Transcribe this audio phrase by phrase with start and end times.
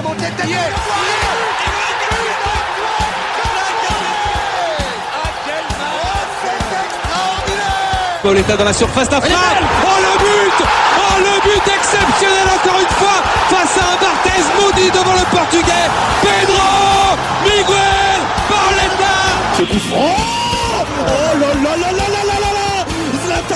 [0.00, 0.50] est de.
[8.22, 9.36] Paul est dans la surface d'affaire.
[9.82, 10.66] Oh le but.
[10.98, 15.88] Oh le but exceptionnel encore une fois face à un Barthez maudit devant le portugais.
[16.20, 19.16] Pedro Miguel Pauletta.
[19.56, 19.62] Ce
[19.94, 21.49] Oh là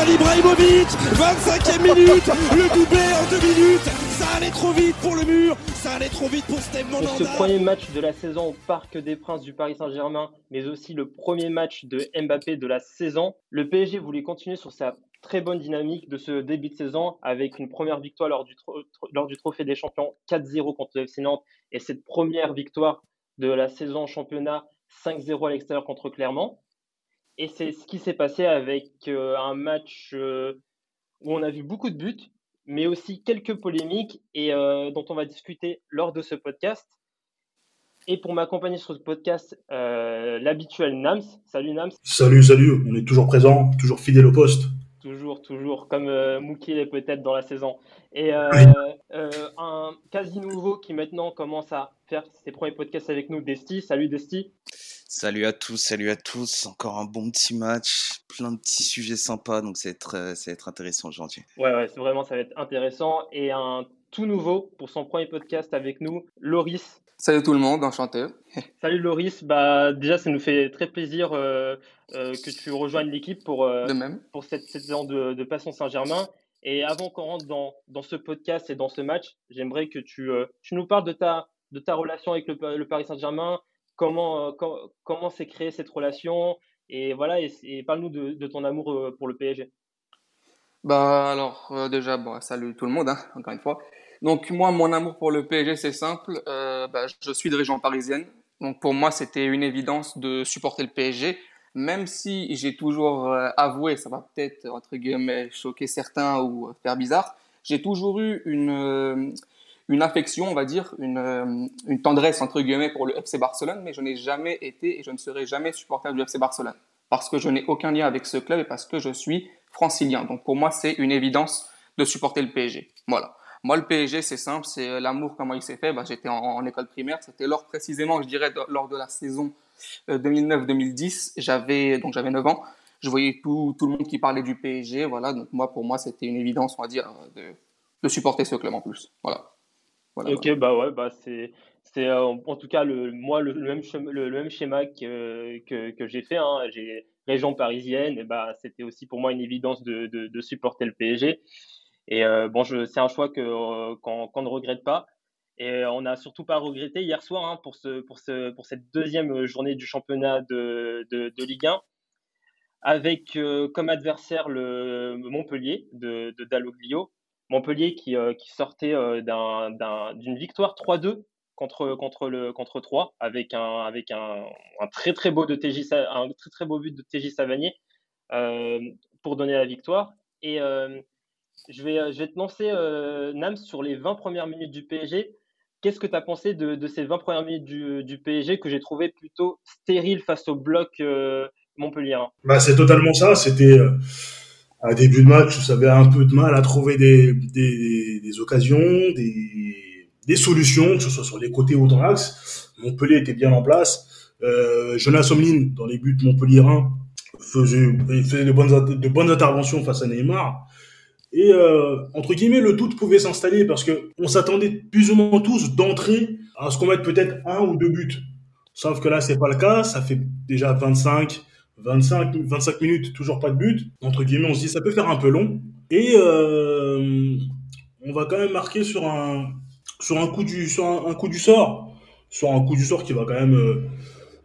[0.05, 3.89] Zlatan Ibrahimovic 25e minute Le doublé en deux minutes.
[4.18, 7.25] Ça allait trop vite pour le mur Ça allait trop vite pour Steve Pour ce
[7.36, 11.11] premier match de la saison au Parc des Princes du Paris Saint-Germain, mais aussi le
[11.11, 15.59] premier match de Mbappé de la saison, le PSG voulait continuer sur sa très bonne
[15.59, 18.54] dynamique de ce début de saison avec une première victoire lors du,
[19.12, 21.43] lors du Trophée des Champions 4-0 contre le FC Nantes.
[21.73, 23.03] Et cette première victoire
[23.39, 24.64] de la saison en championnat
[25.04, 26.59] 5-0 à l'extérieur contre Clermont.
[27.37, 30.55] Et c'est ce qui s'est passé avec euh, un match euh,
[31.21, 32.31] où on a vu beaucoup de buts,
[32.67, 36.87] mais aussi quelques polémiques et euh, dont on va discuter lors de ce podcast.
[38.07, 41.23] Et pour m'accompagner sur ce podcast, l'habituel Nams.
[41.47, 41.91] Salut Nams.
[42.03, 42.85] Salut, salut.
[42.87, 44.65] On est toujours présent, toujours fidèle au poste.
[45.01, 46.39] Toujours, toujours, comme euh,
[46.69, 47.77] est peut-être dans la saison.
[48.13, 53.81] Et un quasi nouveau qui maintenant commence à faire ses premiers podcasts avec nous, Desti.
[53.81, 54.53] Salut Desti.
[55.07, 56.67] Salut à tous, salut à tous.
[56.67, 60.35] Encore un bon petit match, plein de petits sujets sympas, donc ça va être, euh,
[60.35, 61.43] ça va être intéressant aujourd'hui.
[61.59, 63.29] Ouais, ouais, vraiment, ça va être intéressant.
[63.31, 67.03] Et un tout nouveau pour son premier podcast avec nous, Loris.
[67.19, 68.27] Salut tout le monde, enchanté.
[68.81, 71.77] Salut Loris, bah déjà ça nous fait très plaisir euh,
[72.15, 73.71] euh, que tu rejoignes l'équipe pour,
[74.33, 76.29] pour cette, saison de, de Passion Saint-Germain.
[76.63, 80.31] Et avant qu'on rentre dans, dans, ce podcast et dans ce match, j'aimerais que tu,
[80.63, 83.61] tu nous parles de ta, de ta relation avec le, le Paris Saint-Germain,
[83.97, 84.53] comment, euh,
[85.05, 86.56] comment s'est créée cette relation
[86.89, 89.70] et voilà et, parle-nous de, ton amour euh, pour le PSG.
[90.83, 93.78] Bah alors euh, déjà bon, salut tout le monde hein, encore une fois.
[94.23, 98.27] Donc moi mon amour pour le PSG c'est simple, bah, je suis de région parisienne.
[98.61, 101.39] Donc pour moi c'était une évidence de supporter le PSG,
[101.75, 107.35] même si j'ai toujours avoué, ça va peut-être entre guillemets choquer certains ou faire bizarre,
[107.64, 109.35] j'ai toujours eu une
[109.89, 113.92] une affection, on va dire, une, euh, tendresse entre guillemets pour le FC Barcelone, mais
[113.92, 116.74] je n'ai jamais été et je ne serai jamais supporter du FC Barcelone
[117.11, 120.24] parce que je n'ai aucun lien avec ce club et parce que je suis francilien.
[120.24, 121.68] Donc pour moi, c'est une évidence
[121.98, 122.90] de supporter le PSG.
[123.06, 123.36] Voilà.
[123.62, 125.92] Moi, le PSG, c'est simple, c'est euh, l'amour, comment il s'est fait.
[125.92, 129.52] Bah, J'étais en, école primaire, c'était lors précisément, je dirais, lors de la saison
[130.08, 131.04] 2009-2010.
[131.04, 132.62] Euh, j'avais donc j'avais 9 ans.
[133.00, 135.04] Je voyais tout, tout le monde qui parlait du PSG.
[135.04, 135.32] Voilà.
[135.32, 137.54] Donc moi, pour moi, c'était une évidence, on va dire, de,
[138.02, 139.12] de supporter ce club en plus.
[139.22, 139.53] Voilà
[140.16, 141.52] ok, bah ouais, bah c'est,
[141.82, 145.91] c'est euh, en tout cas le, moi le, même, schéma, le, même schéma que, que,
[145.91, 146.36] que j'ai fait.
[146.36, 146.62] Hein.
[146.70, 150.84] J'ai région parisienne, et bah c'était aussi pour moi une évidence de, de, de supporter
[150.84, 151.41] le PSG.
[152.08, 155.06] Et euh, bon, je, c'est un choix que euh, qu'on, ne regrette pas.
[155.58, 158.91] Et on n'a surtout pas regretté hier soir hein, pour, ce, pour, ce, pour cette
[158.92, 161.81] deuxième journée du championnat de, de, de Ligue 1,
[162.82, 163.38] avec
[163.72, 167.12] comme adversaire le Montpellier de, de Dalloglio,
[167.50, 169.21] Montpellier qui, euh, sortait euh,
[170.15, 171.25] d'une victoire 3-2
[171.55, 174.44] contre, contre, contre 3 avec un, avec un,
[174.93, 177.75] très très beau de TJ, un très très beau but de TJ Savanier
[178.32, 178.81] euh,
[179.22, 180.12] pour donner la victoire.
[180.43, 182.71] Et je, vais, je vais te lancer,
[183.34, 185.37] Nams, sur les 20 premières minutes du PSG.
[185.81, 188.81] Qu'est-ce que tu as pensé de, ces 20 premières minutes du, du PSG que j'ai
[188.81, 191.00] trouvé plutôt stérile face au bloc
[191.76, 193.34] Montpellier bah, C'est totalement ça.
[193.34, 193.78] C'était
[194.84, 198.78] à début de match, ça avait un peu de mal à trouver des, des, occasions,
[198.78, 202.70] des, des, solutions, que ce soit sur les côtés ou dans l'axe.
[202.82, 204.34] Montpellier était bien en place.
[204.42, 206.90] Euh, Jonas Omlin, dans les buts Montpellier 1,
[207.40, 210.66] faisait, de, bonnes, de bonnes interventions face à Neymar.
[211.32, 215.40] Et euh, entre guillemets, le doute pouvait s'installer parce que on s'attendait plus ou moins
[215.40, 218.18] tous d'entrer à ce qu'on mette peut-être un ou deux buts.
[218.74, 219.82] Sauf que là, c'est pas le cas.
[219.82, 221.42] Ça fait déjà 25,
[221.78, 223.86] 25, 25 minutes, toujours pas de but.
[224.02, 225.60] Entre guillemets, on se dit ça peut faire un peu long.
[225.90, 227.36] Et euh,
[228.02, 229.52] on va quand même marquer sur un,
[230.00, 231.94] sur un, coup, du, sur un, coup du sort.
[232.31, 233.82] Sur un coup du sort qui va quand même euh,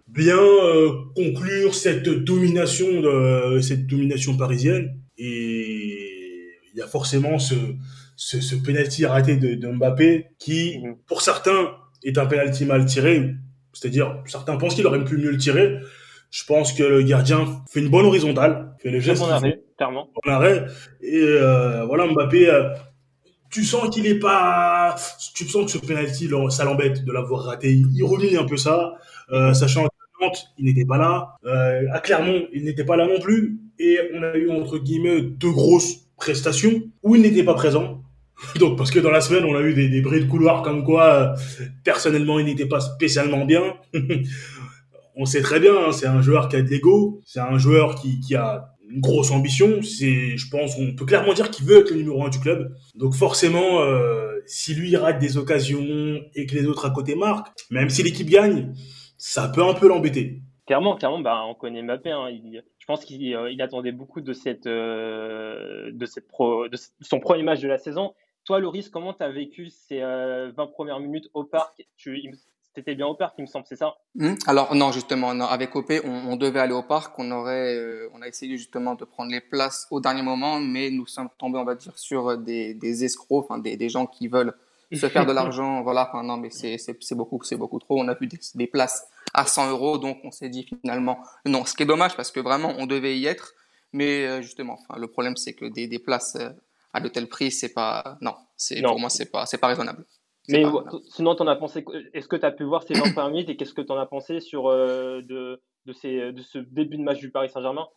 [0.08, 5.00] bien euh, conclure cette domination, de, cette domination parisienne.
[5.18, 6.10] Et
[6.74, 7.56] il y a forcément ce,
[8.16, 10.96] ce, ce penalty raté de, de, Mbappé qui, mhm.
[11.08, 11.72] pour certains,
[12.04, 13.34] est un penalty mal tiré.
[13.74, 15.80] C'est-à-dire, certains pensent qu'il aurait pu mieux le tirer.
[16.32, 19.22] Je pense que le gardien fait une bonne horizontale, fait le geste.
[19.22, 20.10] Bon arrêt, clairement.
[20.24, 20.66] Bon arrêt.
[21.02, 22.70] Et euh, voilà, Mbappé, euh,
[23.50, 24.96] tu sens qu'il est pas.
[25.34, 27.72] Tu sens que ce penalty, ça l'embête de l'avoir raté.
[27.72, 28.94] Il remue un peu ça,
[29.32, 29.90] euh, sachant que
[30.22, 31.38] Nantes, il n'était pas là.
[31.92, 33.60] À Clermont, il n'était pas là non plus.
[33.80, 38.04] Et on a eu entre guillemets deux grosses prestations où il n'était pas présent.
[38.60, 40.84] Donc, parce que dans la semaine, on a eu des, des bris de couloir comme
[40.84, 41.34] quoi,
[41.84, 43.64] personnellement, il n'était pas spécialement bien.
[45.20, 47.96] on sait très bien, hein, c'est un joueur qui a de l'ego, c'est un joueur
[47.96, 49.82] qui, a une grosse ambition.
[49.82, 52.74] C'est, je pense, on peut clairement dire qu'il veut être le numéro un du club.
[52.96, 57.50] Donc forcément, euh, si lui rate des occasions et que les autres à côté marquent,
[57.70, 58.74] même si l'équipe gagne,
[59.18, 60.42] ça peut un peu l'embêter.
[60.66, 62.12] Clairement, clairement, bah, on connaît Mbappé.
[62.12, 62.30] Hein,
[62.78, 65.92] je pense qu'il euh, attendait beaucoup de cette, euh,
[66.30, 68.14] pro, de son premier match de la saison.
[68.46, 71.86] Toi, Loris, comment tu vécu ces 20 premières minutes au parc?
[72.76, 73.98] C'était bien au parc, il me semble, c'est ça?
[74.16, 74.36] Hmm?
[74.46, 77.18] Alors non, justement, avec OP, on, devait aller au parc.
[77.18, 80.92] On aurait, euh, on a essayé justement de prendre les places au dernier moment, mais
[80.92, 84.28] nous sommes tombés, on va dire, sur des, des escrocs, enfin des, des, gens qui
[84.28, 84.54] veulent
[84.94, 85.82] se faire de l'argent.
[85.82, 88.00] voilà, enfin non, mais c'est beaucoup, c'est beaucoup trop.
[88.00, 91.66] On a vu des, places à 100 euros, donc on s'est dit finalement non.
[91.66, 93.54] Ce qui est dommage parce que vraiment on devait y être,
[93.94, 96.50] mais euh, justement, enfin le problème c'est que des, des places euh,
[96.94, 100.06] à de tel prix, c'est pas, non, c'est pour moi c'est pas, c'est pas raisonnable.
[100.50, 100.64] Mais
[101.10, 101.86] sinon, t'en as pensé.
[102.14, 103.98] Est-ce que tu as pu voir ces 20 premières minutes et qu'est-ce que tu en
[103.98, 107.88] as pensé sur euh, de, de, ces, de ce début de match du Paris Saint-Germain?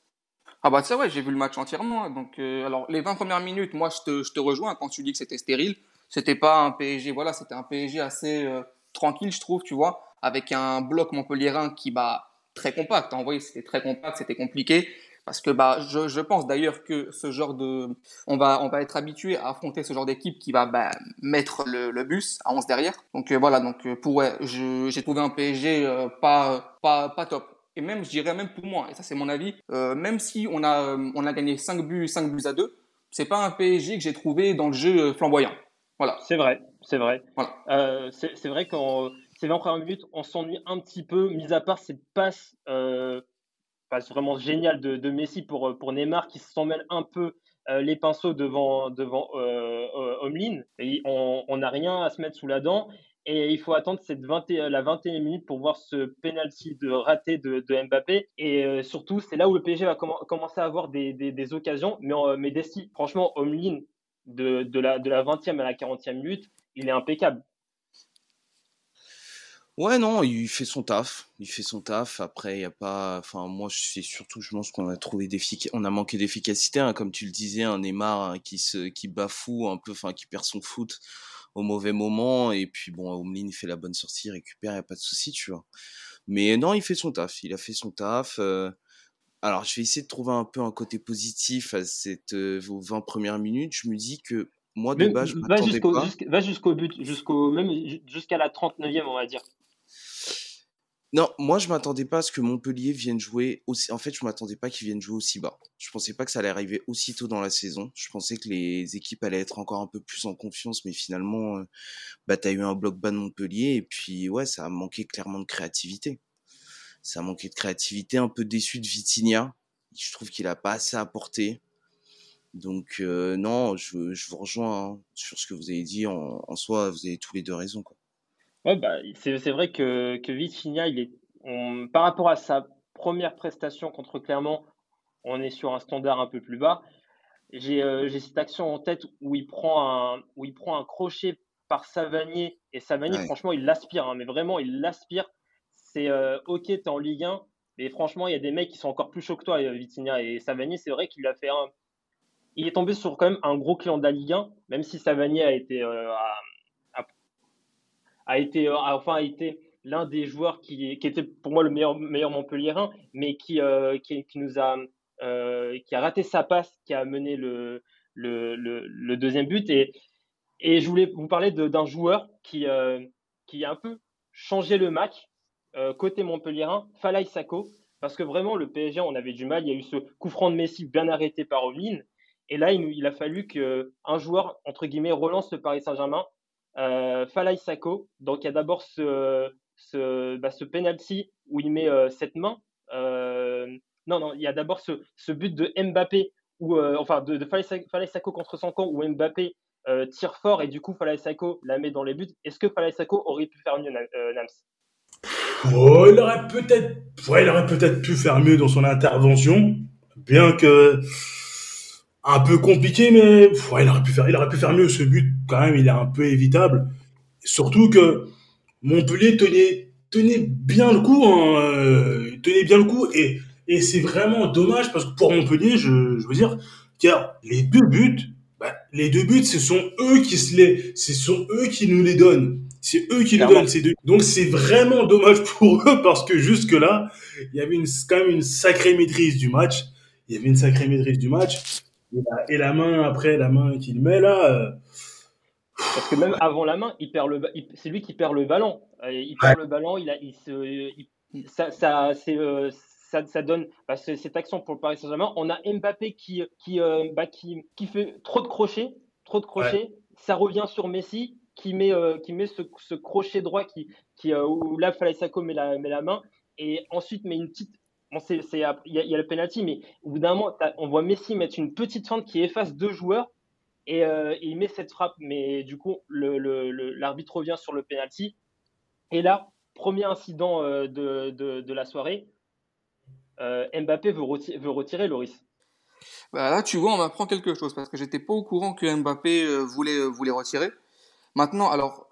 [0.62, 2.08] Ah bah c'est vrai, j'ai vu le match entièrement.
[2.10, 5.02] Donc euh, alors les 20 premières minutes, moi je te, je te rejoins quand tu
[5.02, 5.76] dis que c'était stérile.
[6.08, 8.62] C'était pas un PSG, voilà, c'était un PSG assez euh,
[8.93, 13.12] tranquille, je trouve, tu vois, avec un bloc montpelliérain qui bah très compact.
[13.14, 14.88] En vrai, c'était très compact, c'était compliqué.
[15.24, 17.88] Parce que bah, je, je pense d'ailleurs que ce genre de,
[18.26, 20.90] on va, on va être habitué à affronter ce genre d'équipe qui va bah,
[21.20, 22.94] mettre le, le, bus à 11 derrière.
[23.14, 27.26] Donc euh, voilà, donc euh, pour ouais, j'ai trouvé un PSG euh, pas, pas, pas
[27.26, 27.48] top.
[27.76, 30.62] Et même, je dirais même pour moi, et ça c'est mon avis, même si on
[30.62, 32.76] a, on a gagné 5 buts, 5 buts à 2,
[33.10, 35.52] c'est pas un PSG que j'ai trouvé dans le jeu flamboyant.
[35.98, 36.19] Voilà.
[36.20, 37.22] C'est vrai, c'est vrai.
[37.34, 38.10] Voilà.
[38.12, 39.08] c'est vrai qu'en
[39.38, 42.54] ces 20 premières minutes, on s'ennuie un petit peu, mis à part ces passes
[44.00, 47.34] c'est vraiment génial de, Messi pour, euh, pour Neymar qui s'en mêle un peu
[47.68, 52.60] euh, les pinceaux devant, devant euh, euh on n'a rien à se mettre sous la
[52.60, 52.88] dent.
[53.24, 57.38] Et il faut attendre cette 20, la 21 minutes pour voir ce penalty de raté
[57.38, 58.28] de, Mbappé.
[58.36, 61.98] Et surtout, c'est là où le PSG va commencer à avoir des, des, des occasions.
[62.00, 63.78] Mais, mais Desti, franchement, Omlin,
[64.26, 67.44] de, de, la, de la 20e à la 40e minute, il est impeccable.
[69.78, 71.30] Ouais, non, il fait son taf.
[71.38, 72.20] Il fait son taf.
[72.20, 73.19] Après, il y a pas.
[73.19, 75.28] Enfin, moi, c'est surtout, je pense qu'on a trouvé
[75.72, 79.08] on a manqué d'efficacité, hein, comme tu le disais, un Neymar hein, qui se, qui
[79.08, 81.00] bafoue un peu, enfin, qui perd son foot
[81.54, 82.52] au mauvais moment.
[82.52, 84.94] Et puis, bon, Omlin, il fait la bonne sortie, il récupère, il y a pas
[84.94, 85.64] de souci, tu vois.
[86.26, 87.42] Mais non, il fait son taf.
[87.42, 88.38] Il a fait son taf.
[88.38, 88.70] Euh.
[89.40, 92.80] Alors, je vais essayer de trouver un peu un côté positif à cette, euh, vos
[92.80, 93.72] 20 premières minutes.
[93.74, 96.06] Je me dis que moi, de base, je m'attendais pas.
[96.28, 97.70] va jusqu'au but, jusqu'au, même
[98.06, 99.42] jusqu'à la 39e, on va dire.
[101.14, 103.92] Non, moi je m'attendais pas à ce que Montpellier vienne jouer aussi.
[103.92, 105.58] En fait, je m'attendais pas qu'ils viennent jouer aussi bas.
[105.76, 107.92] Je pensais pas que ça allait arriver aussitôt dans la saison.
[107.94, 111.58] Je pensais que les équipes allaient être encore un peu plus en confiance, mais finalement,
[111.58, 111.64] euh,
[112.26, 115.40] bah t'as eu un bloc bas de Montpellier et puis ouais, ça a manqué clairement
[115.40, 116.18] de créativité.
[117.02, 119.54] Ça a manqué de créativité, un peu déçu de Vitinha.
[119.96, 121.60] Je trouve qu'il a pas assez apporté.
[122.54, 126.06] Donc euh, non, je, je vous rejoins hein, sur ce que vous avez dit.
[126.06, 127.82] En, en soi, vous avez tous les deux raison.
[127.82, 127.96] Quoi.
[128.64, 131.10] Ouais, bah, c'est, c'est vrai que, que Vitinha, il est,
[131.92, 134.64] par rapport à sa première prestation contre Clermont,
[135.24, 136.82] on est sur un standard un peu plus bas.
[137.52, 140.84] J'ai, euh, j'ai cette action en tête où il prend un, où il prend un
[140.84, 141.38] crochet
[141.68, 145.30] par Savanier et Savanier, franchement, il l'aspire, hein, mais vraiment, il l'aspire.
[145.74, 147.42] C'est euh, ok, t'es en Ligue 1,
[147.78, 149.72] mais franchement, il y a des mecs qui sont encore plus chauds que toi, euh,
[149.72, 150.76] Vitinha et Savanier.
[150.76, 151.69] C'est vrai qu'il a fait un,
[152.56, 154.98] il est tombé sur quand même un gros client de la Ligue 1, même si
[154.98, 156.12] Savanier a été euh,
[158.26, 161.70] a été, euh, enfin, a été l'un des joueurs qui, qui, était pour moi le
[161.70, 164.76] meilleur, meilleur Montpellierin, mais qui, euh, qui, qui, nous a,
[165.22, 167.82] euh, qui a raté sa passe, qui a mené le,
[168.14, 169.69] le, le, deuxième but.
[169.70, 169.93] Et,
[170.60, 172.67] et je voulais vous parler d'un joueur qui,
[173.46, 173.98] qui a un peu
[174.31, 175.29] changé le match
[175.98, 177.67] côté Montpellierin, Falaï Sako,
[178.00, 179.67] parce que vraiment le PSG, on avait du mal.
[179.67, 181.98] Il y a eu ce coup franc de Messi bien arrêté par Ovin.
[182.48, 186.24] Et là, il, il a fallu qu'un joueur, entre guillemets, relance le Paris Saint-Germain
[186.79, 188.08] euh, Falai Sako.
[188.20, 192.56] Donc il y a d'abord ce, ce, bah, penalty où il met euh, cette main.
[192.94, 193.67] Euh,
[194.06, 198.06] non, non, il y a d'abord ce, but de Mbappé, ou enfin de, de Falai
[198.06, 199.55] Sako contre son camp où Mbappé
[200.10, 202.29] tire fort et du coup Falai Sako la met dans les buts.
[202.44, 204.46] Est-ce que Falai Sako aurait pu faire mieux, Nams?
[205.74, 206.96] Oh, il aurait peut-être,
[207.29, 209.76] ouais, peut-être pu faire mieux dans son intervention,
[210.17, 211.00] bien que
[212.24, 213.50] un peu compliqué, mais
[213.81, 214.88] il aurait pu faire, il aurait pu faire mieux.
[214.88, 216.88] Ce but, quand même, il est un peu évitable.
[217.44, 218.24] Surtout que
[218.80, 224.00] Montpellier tenait, tenait bien le coup, hein, euh, tenait bien le coup, et, et c'est
[224.00, 226.56] vraiment dommage parce que pour Montpellier, je, je veux dire,
[226.98, 231.12] car les deux buts, bah, les deux buts, ce sont eux qui se les, ce
[231.12, 232.60] sont eux qui nous les donnent.
[232.80, 233.92] C'est eux qui nous donnent ces deux.
[234.04, 237.10] Donc c'est vraiment dommage pour eux parce que jusque là,
[237.52, 239.84] il y avait une, quand même une sacrée maîtrise du match.
[240.28, 241.58] Il y avait une sacrée maîtrise du match.
[242.48, 244.50] Et la, main après, la main qu'il met là.
[244.50, 244.70] Euh,
[245.94, 247.43] parce que même avant la main, il perd le,
[247.75, 248.81] c'est lui qui perd le ballon.
[249.03, 250.91] Euh, il perd le ballon, il a, il se,
[251.46, 252.70] ça, ça, c'est, euh,
[253.11, 255.32] ça, ça, donne bah, cette action pour le Paris Saint-Germain.
[255.37, 256.81] On a Mbappé qui, qui,
[257.15, 258.94] bah, qui, qui, fait trop de crochets,
[259.25, 259.93] trop de crochets.
[260.17, 261.93] Ça revient sur Messi qui met,
[262.25, 266.03] qui met ce, ce, crochet droit qui, qui où là Falaisako met la, met la
[266.03, 266.22] main
[266.58, 267.75] et ensuite met une petite
[268.13, 271.58] Bon, il y, a le penalty, mais au bout d'un moment, on voit Messi mettre
[271.58, 273.31] une petite fente qui efface deux joueurs
[273.86, 275.15] et, euh, il met cette frappe.
[275.19, 278.36] Mais du coup, l'arbitre revient sur le penalty.
[279.10, 282.29] Et là, premier incident euh, de, la soirée,
[283.41, 285.44] euh, Mbappé veut, retirer, veut retirer Loris.
[286.32, 288.93] Bah là, tu vois, on m'apprend quelque chose parce que j'étais pas au courant que
[288.93, 290.70] Mbappé voulait, voulait retirer.
[291.34, 292.08] Maintenant, alors,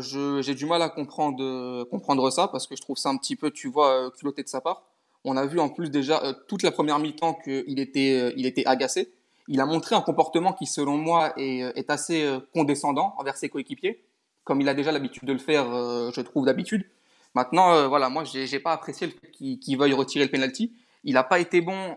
[0.00, 3.50] j'ai du mal à comprendre, comprendre ça parce que je trouve ça un petit peu,
[3.50, 4.84] tu vois, culotté de sa part.
[5.24, 9.12] On a vu en plus déjà toute la première mi-temps qu'il était, il était agacé.
[9.48, 13.48] Il a montré un comportement qui, selon moi, est, euh, est assez condescendant envers ses
[13.48, 14.04] coéquipiers,
[14.44, 15.66] comme il a déjà l'habitude de le faire,
[16.12, 16.86] je trouve, d'habitude.
[17.34, 20.74] Maintenant, voilà, moi, j'ai, j'ai pas apprécié le fait qu'il, veuille retirer le penalty.
[21.02, 21.96] Il n'a pas été bon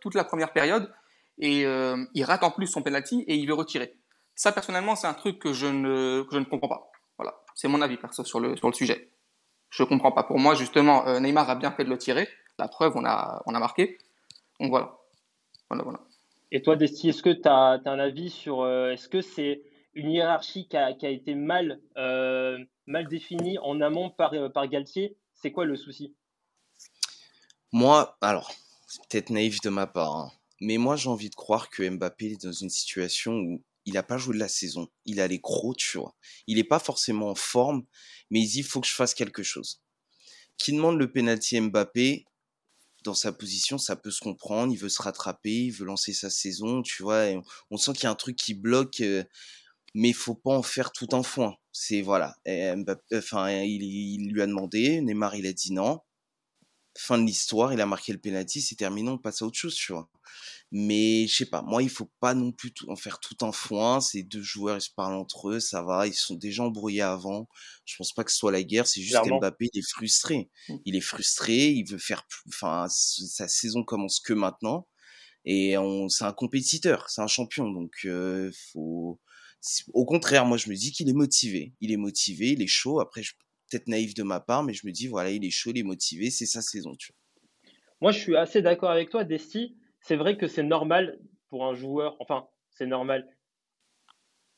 [0.00, 0.92] toute la première période
[1.38, 3.94] et il rate en plus son penalty et il veut retirer.
[4.34, 6.90] Ça, personnellement, c'est un truc que je ne, que je ne comprends pas.
[7.16, 9.12] Voilà, c'est mon avis perso sur le, sur le sujet.
[9.70, 10.24] Je comprends pas.
[10.24, 12.28] Pour moi, justement, Neymar a bien fait de le tirer.
[12.58, 13.98] La preuve, on a, on a marqué.
[14.60, 14.98] Donc voilà.
[15.70, 16.00] Voilà, voilà.
[16.50, 18.62] Et toi, Desti, est-ce que tu as, un avis sur.
[18.62, 19.62] Euh, est-ce que c'est
[19.94, 25.16] une hiérarchie qui a, été mal, euh, mal définie en amont par, euh, par Galtier?
[25.34, 26.14] C'est quoi le souci?
[27.72, 28.50] Moi, alors,
[28.86, 32.32] c'est peut-être naïf de ma part, hein, mais moi j'ai envie de croire que Mbappé
[32.32, 34.88] est dans une situation où il n'a pas joué de la saison.
[35.04, 36.14] Il a les crocs, tu vois.
[36.46, 37.84] Il n'est pas forcément en forme,
[38.30, 39.82] mais il dit il faut que je fasse quelque chose.
[40.56, 42.24] Qui demande le penalty Mbappé
[43.04, 44.72] dans sa position, ça peut se comprendre.
[44.72, 47.26] Il veut se rattraper, il veut lancer sa saison, tu vois.
[47.70, 49.24] on, sent qu'il y a un truc qui bloque, euh,
[49.94, 51.54] mais faut pas en faire tout un foin.
[51.72, 52.36] C'est voilà.
[53.14, 56.00] enfin, il, il, lui a demandé, Neymar, il a dit non.
[57.00, 59.74] Fin de l'histoire, il a marqué le penalty, c'est terminé, on passe à autre chose,
[59.74, 60.08] tu vois.
[60.72, 64.00] Mais je sais pas, moi il faut pas non plus en faire tout un foin.
[64.00, 67.48] Ces deux joueurs ils se parlent entre eux, ça va, ils sont déjà embrouillés avant.
[67.86, 70.50] Je pense pas que ce soit la guerre, c'est juste qu'Mbappé il est frustré.
[70.68, 70.76] Mmh.
[70.84, 74.86] Il est frustré, il veut faire, enfin sa saison commence que maintenant
[75.44, 79.18] et on, c'est un compétiteur, c'est un champion, donc euh, faut.
[79.94, 83.00] Au contraire, moi je me dis qu'il est motivé, il est motivé, il est chaud.
[83.00, 83.34] Après, je
[83.70, 85.82] peut-être naïf de ma part, mais je me dis voilà, il est chaud, il est
[85.84, 87.72] motivé, c'est sa saison, tu vois.
[88.00, 91.18] Moi, je suis assez d'accord avec toi, Desti c'est vrai que c'est normal
[91.50, 93.28] pour un joueur, enfin, c'est normal.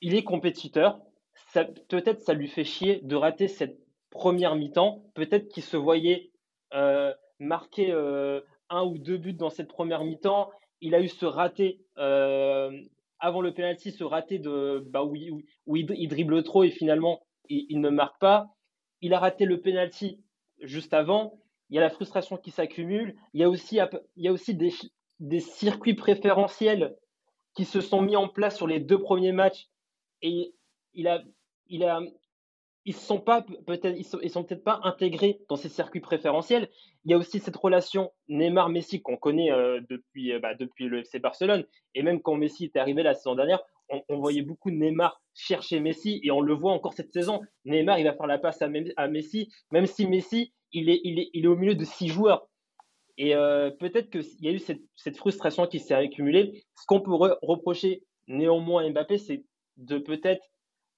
[0.00, 1.00] Il est compétiteur.
[1.88, 3.78] Peut-être ça lui fait chier de rater cette
[4.10, 5.04] première mi-temps.
[5.14, 6.30] Peut-être qu'il se voyait
[6.74, 10.50] euh, marquer euh, un ou deux buts dans cette première mi-temps.
[10.80, 12.70] Il a eu ce raté euh,
[13.18, 17.90] avant le penalty, ce raté de bah, où, il, dribble trop et finalement il, ne
[17.90, 18.54] marque pas.
[19.00, 20.20] Il a raté le penalty
[20.60, 21.38] juste avant.
[21.70, 23.16] Il y a la frustration qui s'accumule.
[23.32, 23.78] Il y a aussi,
[24.16, 24.72] il y a aussi des,
[25.20, 26.96] des circuits préférentiels
[27.54, 29.68] qui se sont mis en place sur les deux premiers matchs
[30.22, 30.54] et
[30.94, 31.22] il a,
[31.68, 32.00] il a,
[32.84, 36.70] ils sont peut-être, ils sont, peut-être pas intégrés dans ces circuits préférentiels.
[37.04, 41.00] Il y a aussi cette relation Neymar-Messi qu'on connaît euh, depuis, euh, bah, depuis le
[41.00, 41.64] FC Barcelone
[41.94, 43.60] et même quand Messi était arrivé la saison dernière,
[44.08, 47.40] on, voyait beaucoup Neymar chercher Messi et on le voit encore cette saison.
[47.64, 51.30] Neymar, il va faire la passe à, Messi, même si Messi, il est, il est,
[51.34, 52.48] il est au milieu de six joueurs.
[53.18, 56.64] Et euh, peut-être qu'il y a eu cette, frustration qui s'est accumulée.
[56.74, 59.44] Ce qu'on peut reprocher néanmoins à Mbappé, c'est
[59.76, 60.42] de peut-être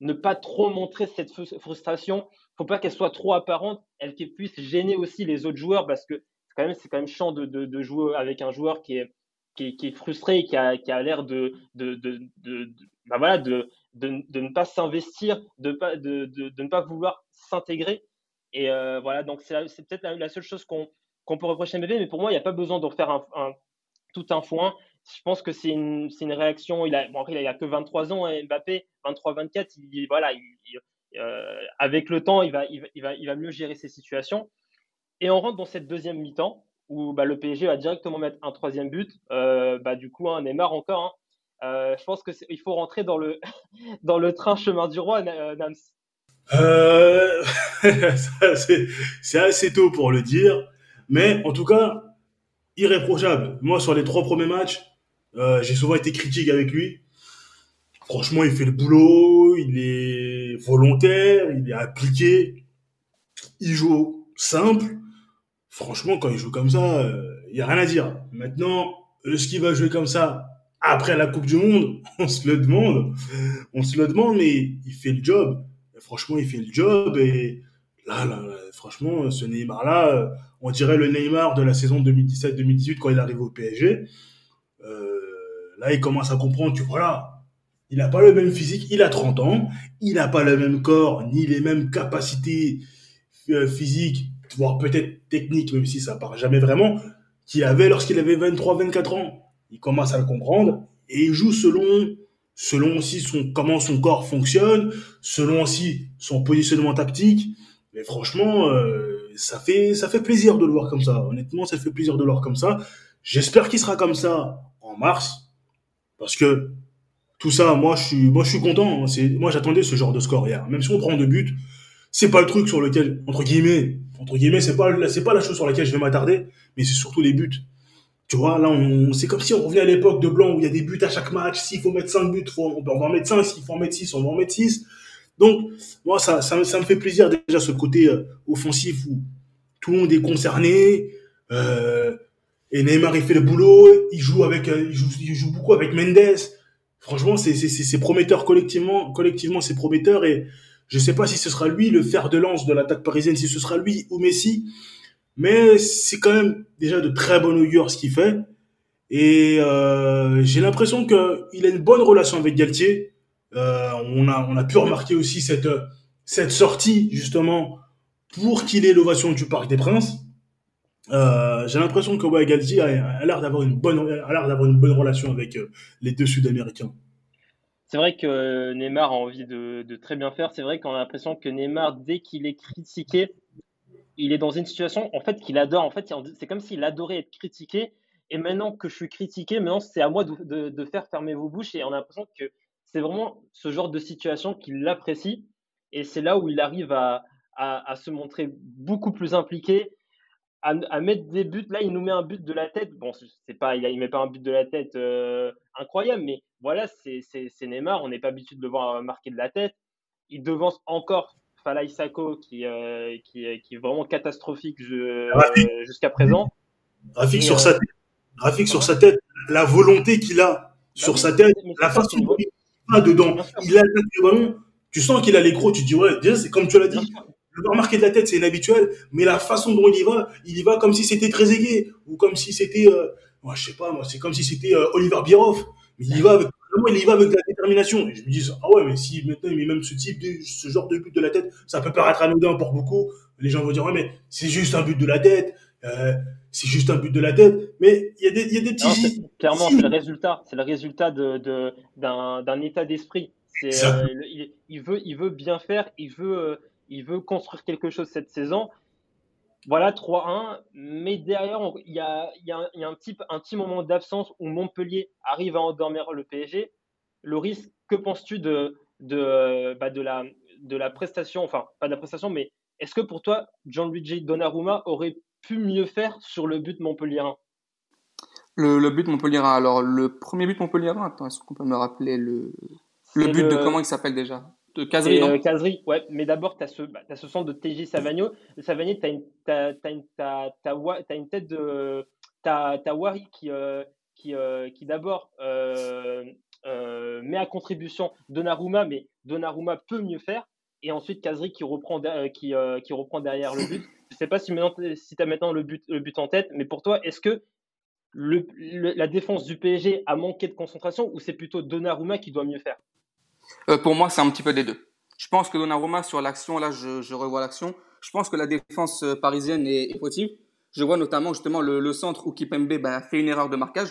[0.00, 2.18] ne pas trop montrer cette frustration.
[2.18, 5.86] Il ne faut pas qu'elle soit trop apparente, elle puisse gêner aussi les autres joueurs
[5.86, 9.12] parce que c'est quand même, c'est même chiant de, jouer avec un joueur qui est,
[9.56, 11.98] qui est, frustré qui a, qui a l'air de, de,
[13.06, 18.04] bah voilà, de, de, ne pas s'investir, de, pas, de, ne pas vouloir s'intégrer.
[18.52, 19.54] Et euh, voilà, donc c'est,
[19.86, 20.88] peut-être la, seule chose qu'on
[21.24, 23.08] qu'on peut reprocher à Mbappé, mais pour moi, il n'y a pas besoin d'en faire
[23.10, 23.52] un,
[24.12, 24.74] tout un foin.
[25.08, 26.84] Je pense que c'est une, une, réaction.
[26.84, 29.74] Il a, bon, il a que 23 ans, hein, Mbappé, 23-24.
[29.92, 30.32] Il, voilà,
[31.16, 34.50] euh, avec le temps, il va, il, va, il va mieux gérer ses situations.
[35.20, 38.52] Et on rentre dans cette deuxième mi-temps où bah, le PSG va directement mettre un
[38.52, 39.10] troisième but.
[39.30, 41.04] Euh, bah, du coup, hein, Neymar encore.
[41.04, 41.12] Hein.
[41.66, 43.40] Euh, je pense qu'il faut rentrer dans le,
[44.34, 45.74] train chemin du roi, Nams.
[49.22, 50.68] c'est assez tôt pour le dire.
[51.08, 52.02] Mais en tout cas,
[52.76, 53.58] irréprochable.
[53.62, 54.82] Moi, sur les trois premiers matchs,
[55.36, 57.00] euh, j'ai souvent été critique avec lui.
[58.06, 62.66] Franchement, il fait le boulot, il est volontaire, il est appliqué,
[63.60, 64.98] il joue simple.
[65.74, 67.02] Franchement, quand il joue comme ça,
[67.50, 68.14] il y a rien à dire.
[68.30, 68.92] Maintenant,
[69.24, 70.46] est-ce qu'il va jouer comme ça
[70.82, 73.14] après la Coupe du Monde On se le demande.
[73.72, 74.52] On se le demande, mais
[74.84, 75.64] il fait le job.
[75.98, 77.62] franchement, il fait le job et
[78.06, 78.28] là,
[78.72, 83.48] franchement, ce Neymar-là, on dirait le Neymar de la saison 2017-2018 quand il arrive au
[83.48, 84.04] PSG.
[84.84, 85.18] Euh,
[85.78, 87.44] là, il commence à comprendre que voilà,
[87.90, 89.68] il n'a pas le même physique, il a 30 ans,
[90.00, 92.80] il n'a pas le même corps, ni les mêmes capacités
[93.50, 97.00] euh, physiques, voire peut-être techniques, même si ça part jamais vraiment,
[97.46, 99.52] qu'il avait lorsqu'il avait 23-24 ans.
[99.70, 102.16] Il commence à le comprendre et il joue selon
[102.54, 107.56] selon aussi son comment son corps fonctionne, selon aussi son positionnement tactique.
[107.94, 111.24] Mais franchement, euh, ça fait ça fait plaisir de le voir comme ça.
[111.24, 112.78] Honnêtement, ça fait plaisir de le voir comme ça.
[113.22, 115.50] J'espère qu'il sera comme ça en mars,
[116.18, 116.72] parce que
[117.38, 119.06] tout ça, moi je suis moi je suis content.
[119.06, 120.66] C'est moi j'attendais ce genre de score hier.
[120.68, 121.56] Même si on prend deux buts,
[122.12, 125.40] c'est pas le truc sur lequel entre guillemets entre guillemets c'est pas c'est pas la
[125.40, 127.50] chose sur laquelle je vais m'attarder, mais c'est surtout les buts.
[128.28, 128.70] Tu vois, là,
[129.12, 130.98] c'est comme si on revenait à l'époque de Blanc où il y a des buts
[131.02, 131.60] à chaque match.
[131.60, 133.42] S'il faut mettre 5 buts, on va en mettre 5.
[133.44, 134.86] S'il faut en mettre 6, on va en mettre 6.
[135.36, 135.70] Donc,
[136.06, 139.20] moi, ça, ça, ça me fait plaisir déjà ce côté euh, offensif où
[139.82, 141.10] tout le monde est concerné.
[141.50, 142.16] Euh,
[142.70, 143.86] et Neymar, il fait le boulot.
[144.12, 146.38] Il joue avec, euh, il joue, il joue beaucoup avec Mendes.
[147.00, 149.12] Franchement, c'est, c'est, c'est prometteur collectivement.
[149.12, 150.24] Collectivement, c'est prometteur.
[150.24, 150.46] Et
[150.92, 153.48] je sais pas si ce sera lui le fer de lance de l'attaque parisienne, si
[153.48, 154.66] ce sera lui ou Messi.
[155.38, 158.36] Mais c'est quand même déjà de très bon augure ce qu'il fait.
[159.08, 163.14] Et euh, j'ai l'impression qu'il a une bonne relation avec Galtier.
[163.56, 167.78] Euh, on, a, pu remarquer aussi cette, sortie, justement,
[168.34, 170.18] pour qu'il ait l'ovation du Parc des Princes.
[171.10, 175.58] Euh, j'ai l'impression que Galtier a, l'air d'avoir une bonne relation avec
[176.02, 176.92] les deux Sud-Américains.
[177.92, 180.50] C'est vrai que Neymar a envie de, très bien faire.
[180.54, 183.34] C'est vrai qu'on a l'impression que Neymar, dès qu'il est critiqué,
[184.16, 185.84] il est dans une situation en fait qu'il adore.
[185.84, 187.92] En fait, c'est comme s'il adorait être critiqué.
[188.30, 191.74] Et maintenant que je suis critiqué, maintenant c'est à moi de, faire fermer vos bouches.
[191.74, 192.50] Et on a l'impression que
[192.86, 195.44] c'est vraiment ce genre de situation qu'il apprécie.
[195.92, 197.26] Et c'est là où il arrive à,
[197.96, 199.90] se montrer beaucoup plus impliqué,
[200.62, 201.66] à, mettre des buts.
[201.70, 202.92] Là, il nous met un but de la tête.
[202.94, 203.12] Bon,
[203.46, 206.86] c'est pas, il, ne met pas un but de la tête euh, incroyable, mais voilà,
[206.86, 208.02] c'est Neymar.
[208.02, 209.74] On n'est pas habitué de le voir marquer de la tête.
[210.30, 216.48] Il devance encore Falaï Sako qui, euh, qui, qui, est vraiment catastrophique jusqu'à présent.
[217.14, 217.88] Graphique sur, sa euh, tête.
[218.36, 222.36] Graphique sur sa tête, la volonté qu'il a bah sur sa tête, la façon dont
[222.38, 222.46] il
[222.88, 224.56] va dedans, il a le ballon,
[224.90, 227.12] tu sens qu'il a les gros, tu dis ouais, c'est comme tu l'as dit,
[227.54, 230.58] le marquer de la tête c'est inhabituel, mais la façon dont il y va, il
[230.58, 233.08] y va comme si c'était très aigué, ou comme si c'était, euh,
[233.42, 235.64] moi je sais pas, moi c'est comme si c'était Oliver Bierhoff,
[235.98, 236.48] mais il y va avec
[236.88, 238.08] il y va avec la détermination.
[238.08, 240.42] Et je me dis, ah ouais, mais si maintenant il met même ce type, de,
[240.42, 243.10] ce genre de but de la tête, ça peut paraître anodin pour beaucoup.
[243.38, 245.54] Les gens vont dire, ouais, mais c'est juste un but de la tête.
[245.84, 246.14] Euh,
[246.50, 247.74] c'est juste un but de la tête.
[247.80, 249.22] Mais il y a des, y a des petits.
[249.38, 250.42] clairement, c'est le résultat.
[250.48, 253.32] C'est le résultat de, de, d'un, état d'esprit.
[253.64, 254.06] Euh,
[254.68, 255.90] il, veut, il veut bien faire.
[255.98, 256.56] Il veut, euh,
[256.92, 258.68] il veut construire quelque chose cette saison.
[259.66, 260.60] Voilà, 3-1.
[260.74, 265.60] Mais derrière, il y a, un, petit, un petit moment d'absence où Montpellier arrive à
[265.60, 266.70] endormir le PSG.
[267.22, 270.24] Loris, que penses-tu de, de, bah, de, la,
[270.60, 274.82] de la prestation Enfin, pas de la prestation, mais est-ce que pour toi, Gianluigi Donnarumma
[274.86, 277.22] aurait pu mieux faire sur le but Montpellier
[278.56, 282.16] le, le, but Montpellier alors le premier but Montpellier attends, est-ce qu'on peut me rappeler
[282.16, 282.52] le,
[283.14, 284.44] le but de comment il s'appelle déjà?
[284.74, 285.34] De Casery, non?
[285.34, 286.04] euh, ouais.
[286.08, 288.32] Mais d'abord, tu as, ce, bah, ce centre de TJ Savagno.
[288.58, 289.22] Savagno, tu as, une,
[291.10, 292.06] une tête de.
[292.42, 299.76] Tu as, Wari qui, euh, qui, euh, qui d'abord met à contribution Donnarumma, mais Donnarumma
[299.88, 300.48] peut mieux faire.
[300.82, 302.00] Et ensuite, Kazri qui reprend,
[302.32, 302.54] qui,
[302.84, 303.82] qui reprend derrière le but.
[304.10, 304.52] Je ne sais pas si,
[304.96, 307.42] si tu as maintenant le but, le but en tête, mais pour toi, est-ce que
[308.10, 312.44] le, la défense du PSG a manqué de concentration ou c'est plutôt Donnarumma qui doit
[312.44, 312.76] mieux faire?
[313.68, 314.88] Euh, pour moi, c'est un petit peu des deux.
[315.18, 317.74] Je pense que Donnarumma, sur l'action, là, je, je revois l'action.
[318.00, 320.30] Je pense que la défense euh, parisienne est, est fautive.
[320.72, 323.88] Je vois notamment justement le, le centre où Kipembe ben, fait une erreur de marquage,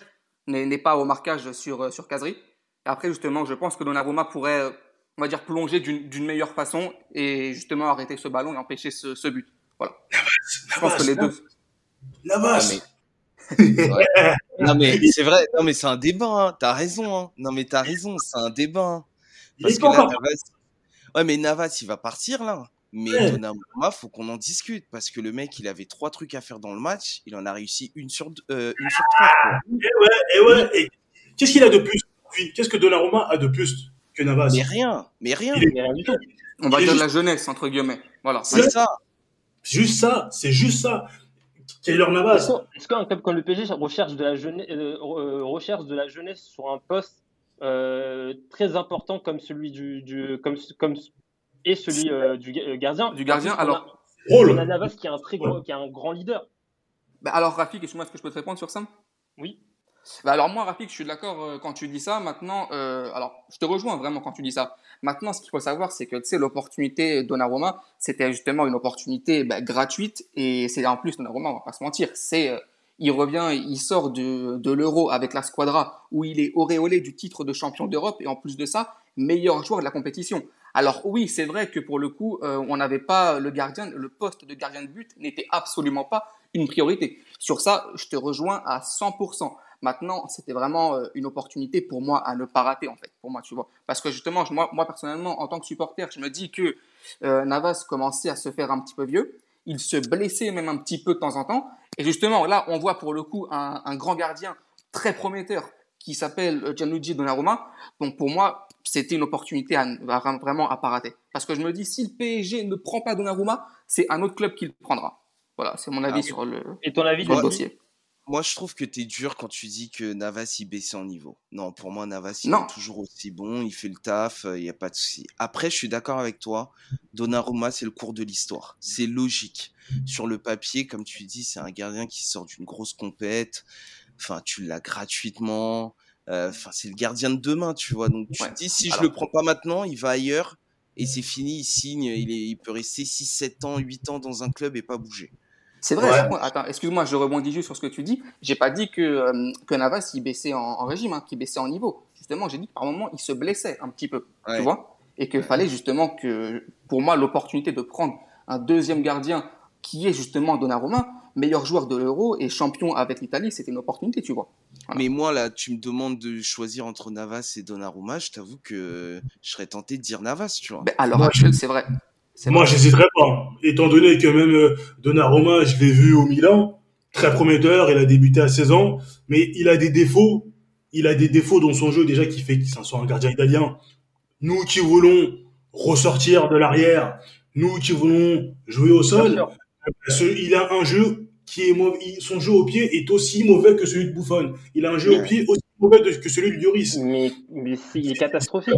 [0.47, 2.31] n'est pas au marquage sur, euh, sur Kazri.
[2.31, 4.75] Et après, justement, je pense que Donnarumma pourrait,
[5.17, 9.15] on va dire, plonger d'une meilleure façon et justement arrêter ce ballon et empêcher ce,
[9.15, 9.47] ce but.
[9.77, 9.95] Voilà.
[10.09, 11.31] je pense que les deux.
[12.25, 12.81] La base.
[13.51, 16.57] Ah, non mais c'est vrai, non mais c'est un débat, hein.
[16.59, 17.31] t'as raison, hein.
[17.37, 18.85] non mais t'as raison, c'est un débat.
[18.85, 19.05] Hein.
[19.61, 20.41] Parce que là, Navas...
[21.15, 22.63] Ouais, mais Navas, il va partir là.
[22.93, 23.31] Mais ouais.
[23.31, 26.59] Donnarumma, faut qu'on en discute parce que le mec, il avait trois trucs à faire
[26.59, 29.29] dans le match, il en a réussi une sur euh, sur trois.
[29.69, 30.69] Et ouais, et ouais.
[30.77, 30.89] Et
[31.37, 32.01] qu'est-ce qu'il a de plus
[32.53, 34.49] Qu'est-ce que Donnarumma a de plus que Navas?
[34.53, 35.53] Mais rien, mais rien.
[35.55, 36.15] Il est- Mais rien du tout.
[36.63, 38.01] On va Il dire de juste- la jeunesse, entre guillemets.
[38.23, 38.43] Voilà.
[38.43, 38.85] C'est ça.
[39.63, 41.05] Juste ça, c'est juste ça.
[41.87, 45.85] Est-ce Navas, est-ce qu'un club comme le PSG recherche de la jeunesse, euh, euh, recherche
[45.85, 47.23] de la jeunesse sur un poste
[48.49, 50.95] très important comme celui du, du comme comme
[51.65, 53.97] et celui euh, du euh, gardien Du gardien, on a- alors-
[54.29, 56.47] on a Navas qui est un très gros, qui est un grand leader.
[57.21, 58.83] Bah, alors, Rafik, excuse-moi, est-ce que je peux te répondre sur ça?
[59.37, 59.59] Oui.
[60.23, 62.19] Bah alors moi, Rafik, je suis d'accord euh, quand tu dis ça.
[62.19, 64.75] Maintenant, euh, alors je te rejoins vraiment quand tu dis ça.
[65.03, 69.43] Maintenant, ce qu'il faut savoir, c'est que tu sais, l'opportunité Donnarumma, c'était justement une opportunité
[69.43, 72.57] bah, gratuite et c'est en plus Donnarumma, on va pas se mentir, c'est euh,
[73.01, 77.15] il revient, il sort de, de l'Euro avec la Squadra où il est auréolé du
[77.15, 80.43] titre de champion d'Europe et en plus de ça, meilleur joueur de la compétition.
[80.75, 84.07] Alors oui, c'est vrai que pour le coup, euh, on n'avait pas le gardien, le
[84.07, 87.19] poste de gardien de but n'était absolument pas une priorité.
[87.39, 89.51] Sur ça, je te rejoins à 100%.
[89.81, 93.31] Maintenant, c'était vraiment euh, une opportunité pour moi à ne pas rater, en fait, pour
[93.31, 93.67] moi, tu vois.
[93.87, 96.75] Parce que justement, moi, moi personnellement, en tant que supporter, je me dis que
[97.23, 99.40] euh, Navas commençait à se faire un petit peu vieux.
[99.65, 101.69] Il se blessait même un petit peu de temps en temps.
[101.97, 104.55] Et justement, là, on voit pour le coup un, un grand gardien
[104.91, 105.69] très prometteur
[105.99, 107.71] qui s'appelle euh, Gianluigi Donnarumma.
[107.99, 111.13] Donc pour moi, c'était une opportunité à, à- vraiment à pas rater.
[111.31, 114.35] Parce que je me dis, si le PSG ne prend pas Donnarumma, c'est un autre
[114.35, 115.19] club qui le prendra.
[115.57, 116.23] Voilà, c'est mon avis oui.
[116.23, 117.77] sur le, Et ton avis sur le dossier.
[118.31, 121.37] Moi, je trouve que t'es dur quand tu dis que Navas il baissait en niveau.
[121.51, 122.63] Non, pour moi, Navas il Non.
[122.65, 125.27] est toujours aussi bon, il fait le taf, il y a pas de souci.
[125.37, 126.71] Après, je suis d'accord avec toi.
[127.13, 128.77] Donnarumma, c'est le cours de l'histoire.
[128.79, 129.73] C'est logique.
[130.05, 133.65] Sur le papier, comme tu dis, c'est un gardien qui sort d'une grosse compète.
[134.17, 135.93] Enfin, tu l'as gratuitement.
[136.29, 138.07] Euh, Enfin, c'est le gardien de demain, tu vois.
[138.07, 138.53] Donc, tu Ouais.
[138.53, 140.57] te dis, si Alors- je le prends pas maintenant, il va ailleurs
[140.95, 141.59] et c'est fini.
[141.59, 142.03] Il signe.
[142.03, 144.97] Il, est, il peut rester 6, 7 ans, 8 ans dans un club et pas
[144.97, 145.33] bouger.
[145.83, 146.37] C'est vrai, Ouais.
[146.41, 148.21] attends, excuse-moi, je rebondis juste sur ce que tu dis.
[148.43, 151.59] J'ai pas dit que, euh, que Navas il baissait en, en régime, hein, qu'il baissait
[151.59, 152.03] en niveau.
[152.15, 154.57] Justement, j'ai dit que par moment il se blessait un petit peu, Ouais.
[154.57, 158.13] tu vois, et qu'il fallait justement que, pour moi, l'opportunité de prendre
[158.47, 159.43] un deuxième gardien
[159.81, 164.21] qui est justement Donnarumma, meilleur joueur de l'Euro et champion avec l'Italie, c'était une opportunité,
[164.21, 164.49] tu vois.
[164.85, 164.99] Voilà.
[165.01, 169.21] Mais moi, là, tu me demandes de choisir entre Navas et Donnarumma, je t'avoue que
[169.41, 170.83] je serais tenté de dire Navas, tu vois.
[170.83, 171.85] Ben, à l'heure Moi, actuelle, c'est vrai.
[172.47, 173.49] Moi, j'hésiterais pas.
[173.63, 176.79] Étant donné que même euh, Donnarumma, je l'ai vu au Milan,
[177.13, 180.47] très prometteur, il a débuté à 16 ans, mais il a des défauts.
[180.93, 183.77] Il a des défauts dans son jeu déjà qui fait qu'il soit un gardien italien.
[184.41, 185.37] Nous qui voulons
[185.71, 187.19] ressortir de l'arrière,
[187.55, 189.35] nous qui voulons jouer au sol,
[190.37, 191.99] il a un jeu qui est mauvais.
[192.19, 194.53] Son jeu au pied est aussi mauvais que celui de Buffon.
[194.75, 196.97] Il a un jeu au pied aussi mauvais que celui de Lloris.
[196.97, 198.73] Mais, mais c'est il est catastrophique.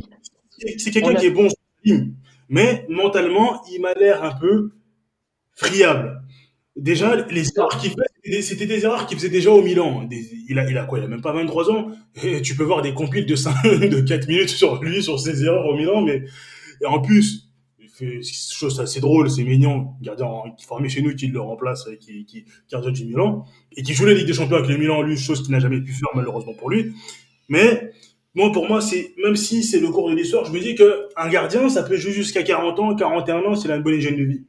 [0.77, 2.13] C'est quelqu'un a- qui est bon sur la ligne.
[2.49, 4.71] Mais mentalement, il m'a l'air un peu
[5.56, 6.21] friable.
[6.75, 10.08] Déjà, les erreurs qu'il fait, c'était des- erreurs qu'il faisait déjà au Milan.
[10.49, 11.91] Il, a, il a quoi Il a même pas 23 ans.
[12.23, 15.43] Et tu peux voir des compiles de, 5, de 4 minutes sur lui, sur ses
[15.45, 16.01] erreurs au Milan.
[16.01, 16.23] Mais
[16.82, 17.49] et en plus,
[18.51, 19.93] chose assez drôle, c'est mignon.
[20.01, 20.27] Gardien
[20.65, 23.45] formé chez nous, qui le remplace, euh, qui, qui gardien du Milan.
[23.77, 25.82] Et qui joue la Ligue des Champions avec le Milan, lui, chose qu'il n'a jamais
[25.82, 26.93] pu faire malheureusement pour lui.
[27.49, 27.91] Mais
[28.35, 31.07] moi, pour moi, c'est même si c'est le cours de l'histoire, je me dis que
[31.15, 34.17] un gardien, ça peut jouer jusqu'à 40 ans, 41 ans, s'il a une bonne hygiène
[34.17, 34.45] de vie.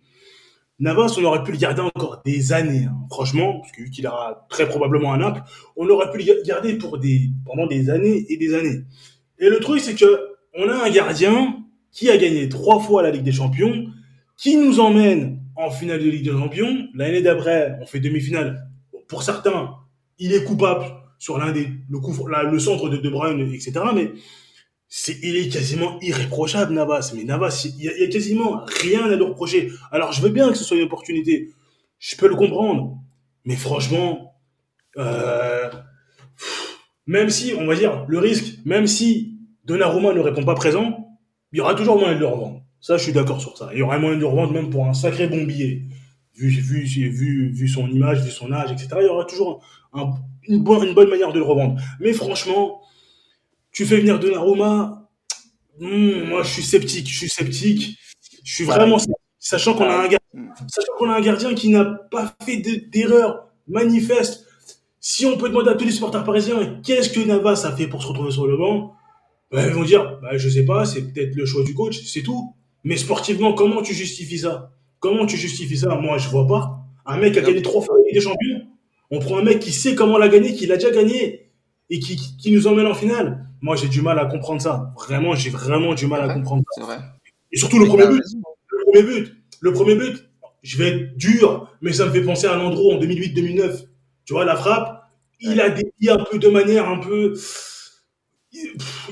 [0.81, 4.07] Navas, on aurait pu le garder encore des années, hein, franchement, parce que vu qu'il
[4.07, 5.43] aura très probablement un Naples,
[5.77, 8.85] on aurait pu le garder pour des, pendant des années et des années.
[9.39, 11.59] Et le truc, c'est que on a un gardien
[11.93, 13.87] qui a gagné trois fois la Ligue des Champions,
[14.37, 16.89] qui nous emmène en finale de Ligue des Champions.
[16.95, 18.69] L'année d'après, on fait demi-finale.
[19.07, 19.77] Pour certains,
[20.19, 20.87] il est coupable
[21.25, 21.99] sur l'un des le,
[22.31, 23.73] la- le centre de De Bruyne, etc.
[23.95, 24.13] Mais
[24.89, 27.13] c'est, il est quasiment irréprochable, Navas.
[27.17, 29.71] Mais Navas, il y, a, il y a quasiment rien à lui reprocher.
[29.91, 31.35] Alors, je veux bien que ce soit une opportunité.
[31.99, 32.99] Je peux le comprendre.
[33.47, 34.35] Mais franchement,
[34.99, 35.69] euh,
[37.07, 40.87] même si, on va dire, le risque, même si Donnarumma ne répond pas présent,
[41.53, 42.63] il y aura toujours moyen de le revendre.
[42.81, 43.71] Ça, je suis d'accord sur ça.
[43.73, 45.83] Il y aura moyen de le revendre même pour un sacré bon billet.
[46.37, 48.89] Vu, vu, vu, vu son image, vu son âge, etc.
[49.01, 50.11] Il y aura toujours un-
[50.49, 51.81] une, bonne, une bonne manière de le revendre.
[52.01, 52.81] Mais franchement,
[53.73, 55.09] tu fais venir Donnarumma,
[55.81, 57.97] hmm, moi je suis sceptique, je suis sceptique,
[58.45, 60.49] je suis vraiment sceptique, sachant qu'on a un gardien, Mm.
[60.69, 64.47] sachant qu'on a un gardien qui n'a pas fait de- d'erreur manifeste.
[64.99, 68.03] Si on peut demander à tous les supporters parisiens qu'est-ce que Navas a fait pour
[68.03, 68.95] se retrouver sur le banc,
[69.53, 72.23] ben, ils vont dire, bah, je sais pas, c'est peut-être le choix du coach, c'est
[72.23, 72.53] tout.
[72.83, 74.73] Mais sportivement, comment tu justifies ça?
[74.99, 75.95] Comment tu justifies ça?
[75.95, 76.79] Moi, je vois pas.
[77.07, 78.67] Un mec a gagné trois fois des Champions.
[79.11, 81.51] On prend un mec qui sait comment la gagner, qui l'a déjà gagné
[81.91, 83.47] et qui, nous emmène en finale.
[83.61, 84.93] Moi, j'ai du mal à comprendre ça.
[84.97, 86.81] Vraiment, j'ai vraiment du mal à comprendre ça.
[86.81, 86.99] C'est vrai.
[87.53, 88.25] Et surtout le premier but.
[88.69, 89.35] Le premier but.
[89.61, 90.31] Le premier but.
[90.63, 93.85] Je vais être dur, mais ça me fait penser à Landreau en 2008-2009.
[94.25, 97.35] Tu vois, la frappe, il a dévié un peu de manière un peu.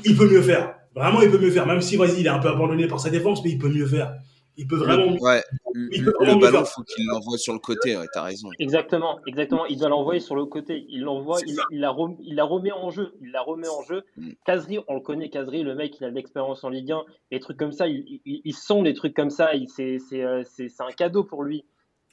[0.05, 0.75] Il peut mieux faire.
[0.95, 1.67] Vraiment, il peut mieux faire.
[1.67, 3.87] Même si, vas-y, il est un peu abandonné par sa défense, mais il peut mieux
[3.87, 4.15] faire.
[4.59, 5.17] Il peut vraiment.
[5.21, 5.43] Ouais,
[5.75, 8.51] Il le, peut vraiment le ballon, faut qu'il l'envoie sur le côté, ouais, t'as raison.
[8.59, 9.65] Exactement, exactement.
[9.67, 10.85] Il doit l'envoyer sur le côté.
[10.91, 13.15] Il l'envoie, il, la rem- il la remet en jeu.
[13.23, 14.05] Il la remet en jeu.
[14.19, 14.31] Mm.
[14.45, 17.03] Kazri, on le connaît, Kazri, le mec, il a de l'expérience en Ligue 1.
[17.31, 19.51] Les trucs comme ça, il, il, il sent les trucs comme ça.
[19.69, 21.65] C'est euh, c'est- un cadeau pour lui.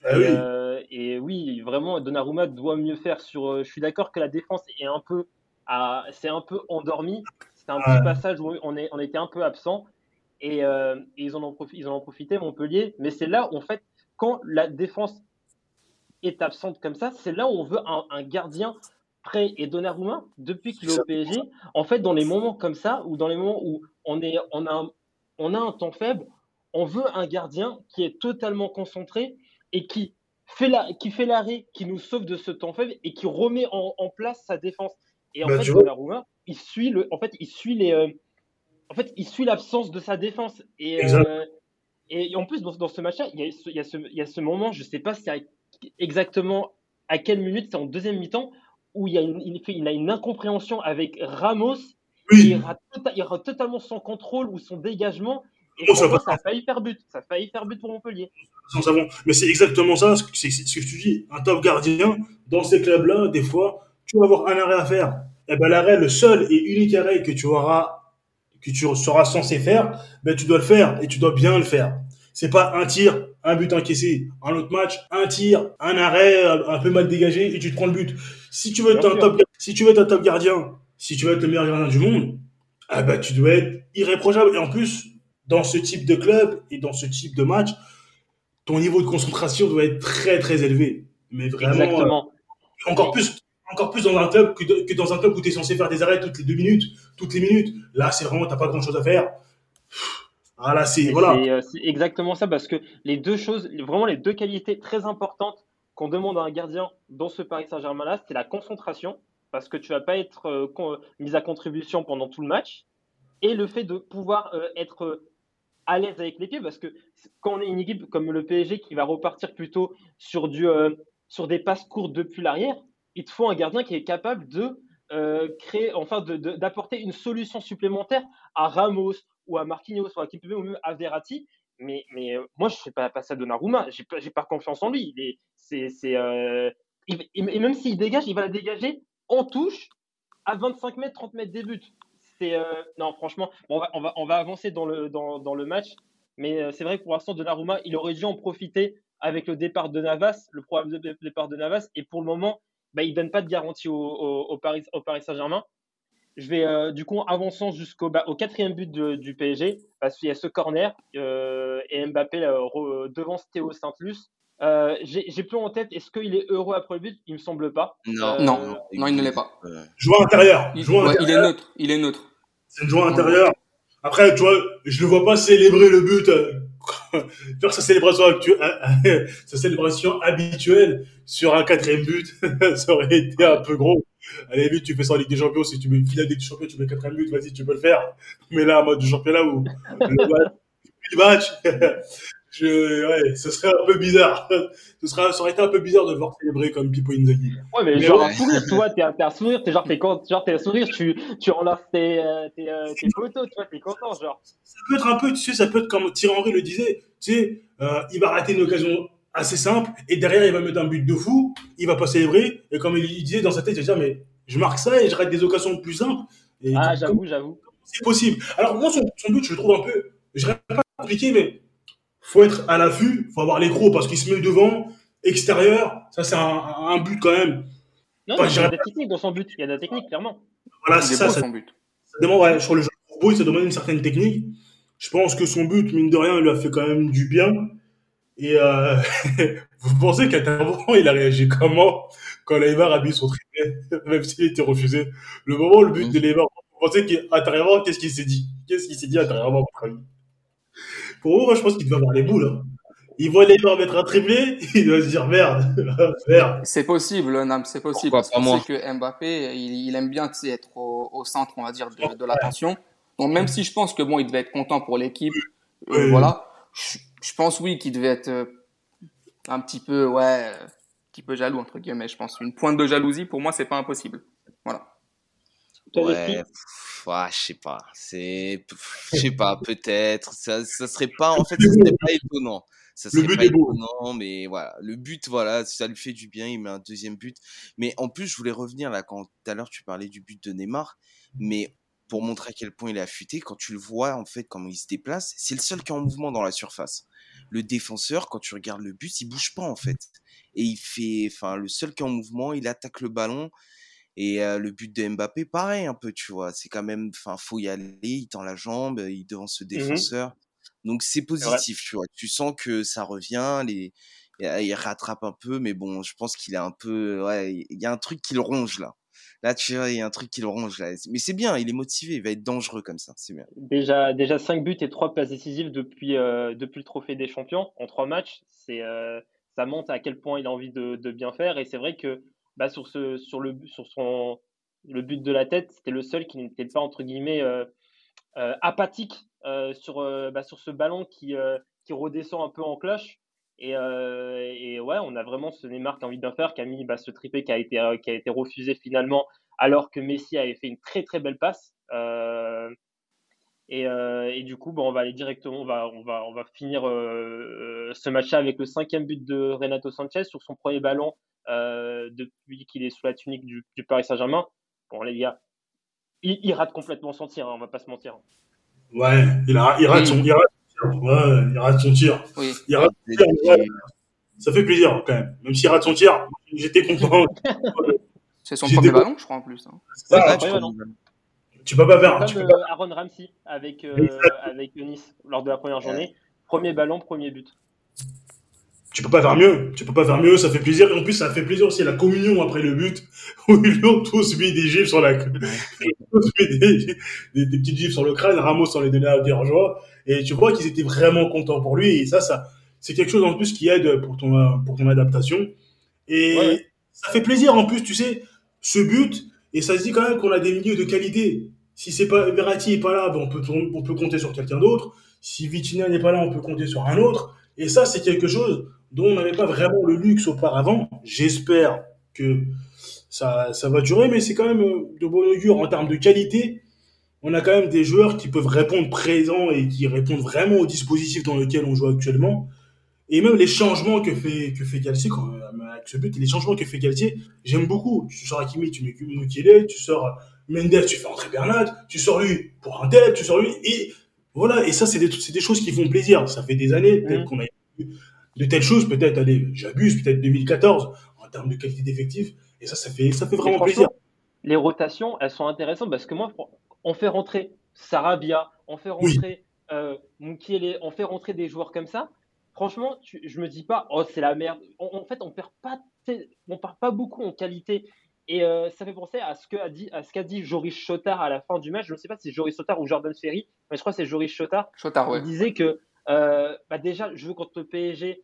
[0.05, 0.25] Ah et, oui.
[0.29, 3.47] euh, et oui, vraiment, Donnarumma doit mieux faire sur.
[3.51, 5.25] euh, je suis d'accord que la défense est un peu,
[5.67, 7.21] à- c'est un peu endormi.
[7.53, 9.85] C'est un petit passage où on, est, on était un peu absent.
[10.41, 12.95] Et, euh, et ils, en ont ils en ont profité, Montpellier.
[12.99, 13.83] Mais c'est là où, en fait,
[14.15, 15.21] quand la défense
[16.23, 18.75] est absente comme ça, c'est là où on veut un, un gardien
[19.23, 19.53] prêt.
[19.57, 21.41] Et Donnarumma, depuis qu'il est au PSG,
[21.73, 24.65] en fait, dans les moments comme ça, ou dans les moments où on, est, on,
[24.65, 24.91] a, un,
[25.37, 26.25] on a un temps faible,
[26.73, 29.35] on veut un gardien qui est totalement concentré
[29.71, 33.13] et qui fait la, qui fait l'arrêt, qui nous sauve de ce temps faible et
[33.13, 34.93] qui remet en, en place sa défense.
[35.35, 35.71] Et en Bah, fait.
[35.71, 38.07] Donnarumma, il suit le, en fait, il suit les, euh,
[38.89, 40.61] en fait, il suit l'absence de sa défense.
[40.79, 41.45] Et, euh,
[42.09, 43.97] et en plus, dans, dans ce match-là, il y, a ce- il y a ce-
[43.97, 45.29] il y a ce moment, je ne sais pas si
[45.97, 46.71] exactement
[47.07, 48.51] à quelle minute, c'est en deuxième mi-temps,
[48.93, 51.75] où il, y a une, il, a une incompréhension avec Ramos.
[51.75, 52.47] et Oui.
[52.49, 55.43] il, rate, tota- il rate totalement son contrôle ou son dégagement.
[55.79, 56.19] Et ça va.
[56.19, 56.99] ça a failli faire but.
[57.07, 58.31] Ça a failli faire but pour Montpellier.
[59.25, 61.25] Mais c'est exactement ça, ce que, ce que je te dis.
[61.31, 65.21] Un top gardien, dans ces clubs-là, des fois, tu vas avoir un arrêt à faire.
[65.47, 67.98] Et ben l'arrêt, le seul et unique arrêt que tu auras,
[68.61, 71.63] que tu seras censé faire, ben tu dois le faire et tu dois bien le
[71.63, 71.99] faire.
[72.33, 74.27] C'est pas un tir, un but encaissé.
[74.43, 77.87] Un autre match, un tir, un arrêt un peu mal dégagé et tu te prends
[77.87, 78.15] le but.
[78.51, 81.17] Si tu veux être Bien un top, si tu veux être un top gardien, si
[81.17, 82.39] tu veux être le meilleur gardien du monde,
[82.87, 84.55] ah ben tu dois être irréprochable.
[84.55, 85.07] Et en plus,
[85.47, 87.69] dans ce type de club et dans ce type de match,
[88.65, 91.05] ton niveau de concentration doit être très très élevé.
[91.31, 92.31] Mais vraiment, Exactement.
[92.87, 93.38] euh, encore plus,
[93.71, 95.75] encore plus dans un club que, de- que dans un club où tu es censé
[95.75, 96.83] faire des arrêts toutes les deux minutes,
[97.17, 97.75] toutes les minutes.
[97.93, 99.31] Là, c'est vraiment, t'as pas grand chose à faire.
[100.57, 101.35] Ah là, c'est voilà.
[101.41, 105.05] C'est euh, c'est exactement ça parce que les deux choses, vraiment les deux qualités très
[105.05, 109.17] importantes qu'on demande à un gardien dans ce Paris Saint-Germain-là, c'est la concentration
[109.51, 112.85] parce que tu vas pas être euh, con- mis à contribution pendant tout le match
[113.41, 115.29] et le fait de pouvoir euh, être euh,
[115.85, 116.87] à l'aise avec les pieds parce que
[117.39, 120.91] quand on est une équipe comme le PSG qui va repartir plutôt sur, du, euh,
[121.29, 122.75] sur des passes courtes depuis l'arrière,
[123.19, 127.59] il te faut un gardien qui est capable de euh, créer, enfin d'apporter une solution
[127.59, 128.23] supplémentaire
[128.55, 131.47] à Ramos ou à Marquinhos ou à Kimpembe ou même à Verratti.
[131.79, 133.87] Mais, mais euh, moi, je ne fais pas passer à Donnarumma.
[133.89, 135.13] J'ai pas, pas confiance en lui.
[135.13, 136.71] Il est, c'est, euh,
[137.35, 139.89] et même s'il dégage, il va la dégager en touche
[140.45, 141.81] à 25 mètres, 30 mètres des buts.
[142.41, 142.63] Euh,
[142.97, 145.89] non, franchement, on, va, on, va, on va avancer dans le, dans, dans le match.
[146.37, 149.89] Mais c'est vrai que pour l'instant, Donnarumma, il aurait dû en profiter avec le départ
[149.89, 151.89] de Navas, le probable dé- départ de Navas.
[151.95, 152.61] Et pour le moment,
[152.93, 155.63] bah, il ne donne pas de garantie au, au, au Paris, au Paris Saint-Germain.
[156.37, 160.17] Je vais euh, du coup avançant jusqu'au bah, au quatrième but de- du PSG parce
[160.17, 164.31] qu'il y a ce corner euh, et Mbappé re- devance Théo Saint-Luce.
[164.61, 167.19] Euh, J'ai j'ai plus en tête, est-ce qu'il est heureux après le but?
[167.27, 167.97] Il me semble pas.
[168.05, 168.59] Non, Euh, Non,
[168.93, 169.51] non, il ne l'est pas.
[169.97, 170.71] Joueur intérieur.
[170.75, 171.29] Il, Joueur ouais, intérieur.
[171.29, 171.71] il est neutre.
[171.77, 172.23] Il est neutre.
[172.67, 173.51] C'est une joie intérieure.
[174.03, 174.53] Après, tu vois,
[174.85, 176.29] je le vois pas célébrer le but,
[177.61, 178.25] faire sa célébration
[179.45, 182.35] sa célébration habituelle sur un quatrième but.
[182.75, 184.05] ça aurait été un peu gros.
[184.51, 185.63] Allez, vite, tu fais ça en Ligue des Champions.
[185.63, 188.01] Si tu mets finale des Champions, tu mets quatrième but, vas-y, tu peux le faire.
[188.51, 189.63] Mais là, en mode du championnat où
[189.99, 191.45] le match,
[192.51, 194.49] je, ouais, ce serait un peu bizarre.
[195.01, 197.51] Ce serait, ça aurait été un peu bizarre de le voir célébrer comme Pipo Inzaghi.
[197.77, 198.25] Ouais, mais Mais genre ouais.
[198.25, 201.15] un sourire, tu vois, t'es un sourire, t'es genre, t'es genre, t'es un sourire, tu,
[201.39, 204.41] tu enlaces tes, euh, tes, euh, tes photos, tu vois, t'es content, genre.
[204.63, 207.03] ça peut être un peu, tu sais, ça peut être comme Thierry Henry le disait,
[207.21, 210.79] tu sais, euh, il va rater une occasion assez simple et derrière il va mettre
[210.79, 213.75] un but de fou, il va pas célébrer et comme il disait dans sa tête,
[213.77, 216.23] il va dire mais je marque ça et je rate des occasions plus simples.
[216.63, 217.59] Et Ah, j'avoue, j'avoue.
[217.85, 218.43] c'est possible.
[218.57, 221.61] Alors moi son, son but je le trouve un peu, je dirais pas compliqué mais
[222.29, 224.87] faut être à l'affût, faut avoir les crocs parce qu'il se met devant,
[225.23, 227.65] extérieur, ça c'est un, un but quand même.
[228.27, 229.73] Non, mais il y a de la technique dans son but, il y a de
[229.73, 230.37] la technique, clairement.
[230.85, 231.65] Voilà, il c'est est ça, ça, son but.
[232.05, 232.89] ça demande, ouais, sur le jeu
[233.21, 234.45] de ça demande une certaine technique.
[234.99, 237.27] Je pense que son but, mine de rien, il lui a fait quand même du
[237.27, 237.51] bien.
[238.37, 238.95] Et euh,
[239.79, 242.09] vous pensez qu'à moment, il a réagi comment
[242.45, 243.73] quand Neymar a mis son triplé,
[244.05, 245.09] même s'il était refusé?
[245.45, 248.45] Le moment où le but de Neymar, vous pensez qu'intérieurement, qu'est-ce qu'il s'est dit?
[248.67, 249.99] Qu'est-ce qu'il s'est dit intérieurement, votre ami
[251.21, 252.45] Pour moi, moi, je pense qu'il devait avoir les boules.
[252.45, 252.63] Hein.
[253.21, 255.75] Il voit Neymar mettre un triplé, il doit se dire merde,
[256.27, 256.61] merde.
[256.63, 258.11] C'est possible, Nam, c'est possible.
[258.11, 261.53] Pourquoi parce pas qu'on sait que Mbappé, il, il aime bien être au, au centre,
[261.57, 262.77] on va dire, de, de l'attention.
[263.19, 265.33] Donc même si je pense que bon, il devait être content pour l'équipe,
[265.89, 266.09] euh, Oui.
[266.11, 266.45] voilà.
[266.71, 268.45] Je, je pense oui qu'il devait être euh,
[269.49, 270.67] un petit peu, ouais, un
[271.11, 272.07] petit peu jaloux entre guillemets.
[272.07, 274.23] Je pense une pointe de jalousie pour moi, c'est pas impossible.
[274.63, 274.93] Voilà.
[275.95, 277.77] Ouais, je sais pas.
[277.93, 278.65] C'est,
[279.13, 280.33] je sais pas, peut-être.
[280.33, 282.65] Ça, ça serait pas, en fait, ça serait pas étonnant.
[282.95, 284.75] Ça serait pas étonnant, mais voilà.
[284.81, 286.47] Le but, voilà, ça lui fait du bien.
[286.47, 287.37] Il met un deuxième but.
[287.77, 290.43] Mais en plus, je voulais revenir là, quand tout à l'heure tu parlais du but
[290.43, 290.97] de Neymar.
[291.37, 291.75] Mais
[292.09, 294.67] pour montrer à quel point il est affûté, quand tu le vois, en fait, comment
[294.67, 297.05] il se déplace, c'est le seul qui est en mouvement dans la surface.
[297.49, 300.09] Le défenseur, quand tu regardes le but, il bouge pas, en fait.
[300.55, 303.49] Et il fait, enfin, le seul qui est en mouvement, il attaque le ballon
[304.21, 306.51] et le but de Mbappé, pareil un peu, tu vois.
[306.51, 307.97] C'est quand même, enfin, faut y aller.
[308.03, 310.35] Il tend la jambe, il devance ce mmh défenseur.
[310.83, 312.05] Donc c'est positif, tu vois.
[312.13, 313.93] Tu sens que ça revient, les,
[314.41, 317.85] il rattrape un peu, mais bon, je pense qu'il est un peu, ouais, il y
[317.85, 318.91] a un truc qui le ronge là.
[319.41, 320.91] Là, tu vois, il y a un truc qui le ronge là.
[321.09, 323.45] Mais c'est bien, il est motivé, il va être dangereux comme ça, c'est bien.
[323.55, 327.87] Déjà, déjà 5 buts et 3 passes décisives depuis, depuis le trophée des champions en
[327.87, 328.41] 3 matchs.
[328.49, 328.81] C'est,
[329.55, 331.57] ça montre à quel point il a envie de, de bien faire.
[331.57, 332.21] Et c'est vrai que
[332.59, 332.83] bah, sur,
[333.39, 337.63] le, but de la tête, c'était le seul qui n'était pas, entre guillemets, euh,
[338.35, 341.35] euh, apathique euh, sur, bah, sur ce ballon qui,
[341.85, 343.17] qui redescend un peu en cloche.
[343.59, 346.83] Et, ouais, on a vraiment ce Neymar qui a envie de faire, qui a mis
[346.83, 349.25] bah, ce triplé qui a, été, qui a été refusé finalement,
[349.57, 351.73] alors que Messi avait fait une très très belle passe.
[353.69, 356.81] Et, du coup, bon, on va aller directement, on va, on va, on va finir
[356.81, 361.13] ce match avec le cinquième but de Renato Sanchez sur son premier ballon
[361.49, 364.45] euh, depuis qu'il est sous la tunique du, Paris Saint-Germain.
[364.89, 365.39] Bon, les gars,
[366.21, 368.17] il, rate complètement son tir, hein, on va pas se mentir.
[368.93, 371.03] Ouais, il, a, il, rate, son, il, rate, son, tir.
[371.03, 372.23] Ouais, il rate son tir.
[372.37, 372.53] Oui.
[372.67, 373.55] Il rate son tir
[374.39, 375.37] ça fait plaisir quand même.
[375.43, 377.25] Même s'il rate son tir, j'étais content.
[378.43, 379.67] C'est son premier ballon, je crois, en plus.
[379.67, 379.79] Hein.
[379.93, 380.47] Ça, tu,
[381.65, 382.17] tu, peux pas faire.
[382.17, 384.07] Comme tu peux euh, Aaron Ramsey avec, euh,
[384.43, 386.15] avec Nice lors de la première journée.
[386.47, 387.47] Premier ballon, premier but
[388.99, 389.71] tu peux pas faire mieux.
[389.77, 390.89] Tu peux pas faire mieux, ça fait plaisir.
[390.89, 393.01] Et en plus, ça fait plaisir aussi la communion après le but,
[393.47, 396.95] où ils ont tous mis des gifs sur la, tous mis des,
[397.33, 398.37] des, petites gifs sur le crâne.
[398.37, 399.81] Ramos en les donnait à des joie.
[400.05, 401.95] Et tu vois qu'ils étaient vraiment contents pour lui.
[401.95, 402.49] Et ça, ça,
[402.81, 405.47] c'est quelque chose en plus qui aide pour ton, pour ton adaptation.
[406.09, 406.59] Et
[406.91, 408.23] ça fait plaisir en plus, tu sais,
[408.59, 409.23] ce but.
[409.53, 411.51] Et ça se dit quand même qu'on a des milieux de qualité.
[411.73, 414.57] Si c'est pas, Verratti est pas là, ben on peut, on peut compter sur quelqu'un
[414.57, 414.91] d'autre.
[415.21, 417.33] Si Vitina n'est pas là, on peut compter sur un autre.
[417.57, 420.89] Et ça, c'est quelque chose dont on n'avait pas vraiment le luxe auparavant.
[421.03, 422.43] J'espère que
[423.09, 425.95] ça, ça va durer, mais c'est quand même euh, de bon augure en termes de
[425.95, 426.61] qualité.
[427.21, 430.65] On a quand même des joueurs qui peuvent répondre présents et qui répondent vraiment au
[430.65, 432.47] dispositif dans lequel on joue actuellement.
[433.09, 435.39] Et même les changements que fait, que fait Galtier, quand, euh,
[435.71, 438.07] avec ce but, les changements que fait Galtier, j'aime beaucoup.
[438.09, 442.21] Tu sors Hakimi, tu mets Mukele, tu sors Mendes, tu fais entrer Bernat, tu sors
[442.21, 443.93] lui pour un tel, tu sors lui, et
[444.33, 444.65] voilà.
[444.67, 446.29] Et ça, c'est des, des choses qui font plaisir.
[446.29, 447.25] Ça fait des années, peut-être mmh.
[447.25, 447.45] qu'on a
[448.37, 452.75] de telles choses, peut-être, allez, j'abuse, peut-être 2014, en termes de qualité d'effectif, et ça,
[452.75, 453.87] ça fait, ça fait vraiment plaisir.
[454.43, 456.31] Les rotations, elles sont intéressantes parce que moi,
[456.83, 459.97] on fait rentrer Sarabia, on fait rentrer euh,
[460.81, 462.09] on fait rentrer des joueurs comme ça.
[462.53, 464.59] Franchement, je me dis pas, oh, c'est la merde.
[464.79, 465.79] en fait, on perd pas,
[466.47, 467.85] on perd pas beaucoup en qualité.
[468.27, 471.19] Et euh, ça fait penser à ce qu'a dit, à ce qu'a dit Joris Chotard
[471.21, 471.87] à la fin du match.
[471.87, 473.95] Je ne sais pas si c'est Joris Chotard ou Jordan Ferry, mais je crois que
[473.95, 474.69] c'est Joris Chotard.
[474.75, 475.19] Chotard, ouais.
[475.19, 478.23] Il disait que euh, bah déjà, je veux contre le PSG,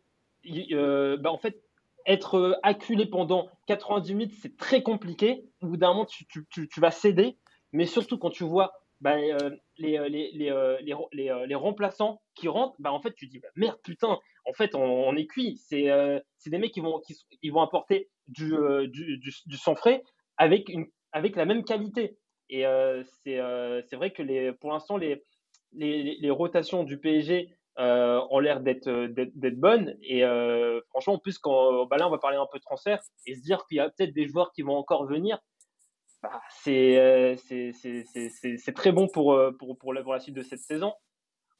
[0.72, 1.62] euh, bah en fait,
[2.06, 5.44] être euh, acculé pendant 90 minutes, c'est très compliqué.
[5.60, 7.36] Au bout d'un moment, tu, tu, tu, vas céder.
[7.72, 9.16] Mais surtout quand tu vois bah,
[9.76, 14.18] les, les, les, les, remplaçants qui rentrent, bah, en fait, tu dis bah, merde, putain,
[14.44, 15.58] en fait, on, est cuit.
[15.58, 15.88] C'est
[16.46, 18.54] des mecs qui vont, qui, ils vont apporter du,
[18.88, 20.02] du, du, sang frais
[20.36, 22.16] avec, une, avec la même qualité.
[22.48, 22.64] Et
[23.24, 25.22] c'est vrai que les, pour l'instant, les,
[25.72, 29.98] les, rotations du PSG euh, ont l'air d'être euh, d'être bonnes.
[30.00, 33.02] Et euh, franchement, en plus, quand bah là, on va parler un peu de transfert
[33.26, 35.38] et se dire qu'il y a peut-être des joueurs qui vont encore venir.
[36.22, 40.94] Bah, c'est c'est très bon pour, pour, pour, la, suite de cette saison.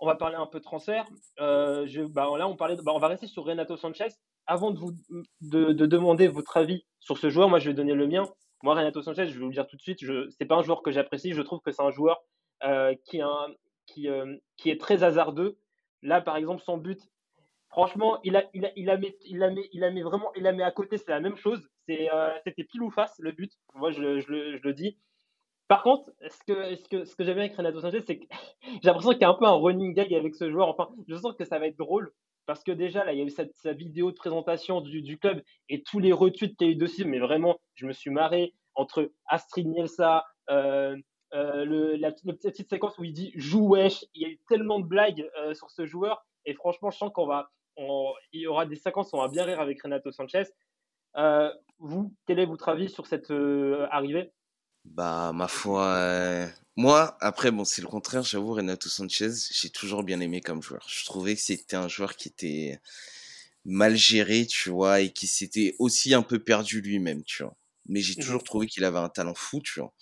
[0.00, 1.06] On va parler un peu de transfert.
[1.38, 4.08] je, bah, là, on, parlait bah, on va rester sur Renato Sanchez.
[4.46, 4.92] Avant de vous
[5.42, 8.26] de, de, demander votre avis sur ce joueur, moi, je vais donner le mien.
[8.62, 10.62] Moi, Renato Sanchez, je vais vous le dire tout de suite, ce n'est pas un
[10.62, 11.34] joueur que j'apprécie.
[11.34, 12.22] Je trouve que c'est un joueur
[13.04, 13.20] qui,
[13.86, 14.08] qui,
[14.56, 15.58] qui est très hasardeux,
[16.06, 17.00] Là, par exemple, son but,
[17.68, 21.68] franchement, il a, il mis, vraiment, à côté, c'est la même chose.
[21.90, 23.52] Euh, c'était pile ou face le but.
[23.74, 24.96] Moi, je, le dis.
[25.66, 28.26] Par contre, ce que, ce j'aime bien avec Renato Sanchez, c'est que
[28.62, 30.68] j'ai l'impression qu'il y a un peu un running gag avec ce joueur.
[30.68, 32.12] Enfin, je sens que ça va être drôle
[32.46, 35.18] parce que déjà, là, il y a eu cette, sa vidéo de présentation du, du,
[35.18, 37.04] club et tous les retweets qu'il y a eu dessus.
[37.04, 40.96] Mais vraiment, je me suis marré entre Astrid Nielsa, euh,
[41.34, 44.78] euh, le, la, petite séquence où il dit joue wesh, il y a eu tellement
[44.78, 48.64] de blagues euh, sur ce joueur et franchement je sens qu'on va, il y aura
[48.66, 50.44] des séquences où on va bien rire avec Renato Sanchez.
[51.16, 53.30] Euh, vous, quel est votre avis sur cette
[53.90, 54.32] arrivée?
[54.84, 60.20] Bah, ma foi, moi, après, bon, c'est le contraire, j'avoue, Renato Sanchez, j'ai toujours bien
[60.20, 60.86] aimé comme joueur.
[60.88, 62.80] Je trouvais que c'était un joueur qui était
[63.64, 67.56] mal géré, tu vois, et qui s'était aussi un peu perdu lui-même, tu vois.
[67.88, 69.94] Mais j'ai toujours trouvé qu'il avait un talent fou, tu vois.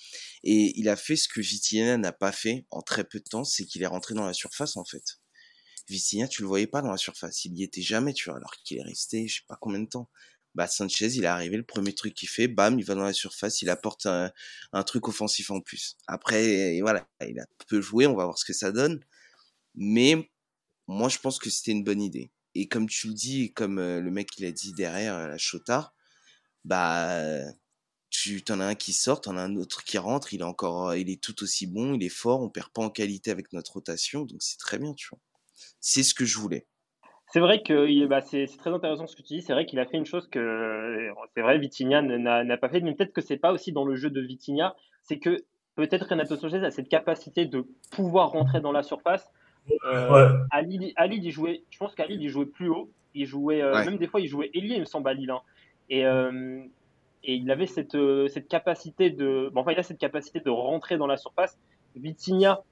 [0.42, 3.44] Et il a fait ce que Vitinha n'a pas fait en très peu de temps,
[3.44, 5.20] c'est qu'il est rentré dans la surface, en fait.
[5.88, 7.44] Vitinha, tu le voyais pas dans la surface.
[7.44, 9.88] Il y était jamais, tu vois, alors qu'il est resté, je sais pas combien de
[9.88, 10.08] temps.
[10.54, 13.12] Bah, Sanchez, il est arrivé, le premier truc qu'il fait, bam, il va dans la
[13.12, 14.32] surface, il apporte un,
[14.84, 15.96] truc offensif en plus.
[16.06, 19.00] Après, voilà, il a peu joué, on va voir ce que ça donne.
[19.74, 20.30] Mais
[20.86, 22.30] moi, je pense que c'était une bonne idée.
[22.54, 25.38] Et comme tu le dis, comme euh, le mec il a dit derrière euh, la
[25.38, 25.94] Chotard,
[26.64, 27.20] bah
[28.24, 30.94] tu t'en as un qui sort, t'en as un autre qui rentre, il est encore,
[30.94, 33.74] il est tout aussi bon, il est fort, on perd pas en qualité avec notre
[33.74, 35.18] rotation, donc c'est très bien, tu vois.
[35.80, 36.66] C'est ce que je voulais.
[37.32, 39.42] C'est vrai que bah, c'est très intéressant ce que tu dis.
[39.42, 42.94] C'est vrai qu'il a fait une chose que c'est vrai Vitinha n'a pas fait, mais
[42.94, 45.44] peut-être que c'est pas aussi dans le jeu de Vitinha, c'est que
[45.74, 49.28] peut-être Renato Sanchez a cette capacité de pouvoir rentrer dans la surface.
[49.86, 53.62] Euh, à, Lille, il jouait, je pense qu'à Lille il jouait plus haut, il jouait
[53.62, 55.30] euh, même des fois il jouait ailier il me semble à Lille.
[55.30, 55.40] Hein.
[55.90, 56.64] Et euh,
[57.24, 60.98] et il avait cette, euh, cette capacité de, enfin, il a cette capacité de rentrer
[60.98, 61.58] dans la surface.
[61.96, 62.62] Vitinha,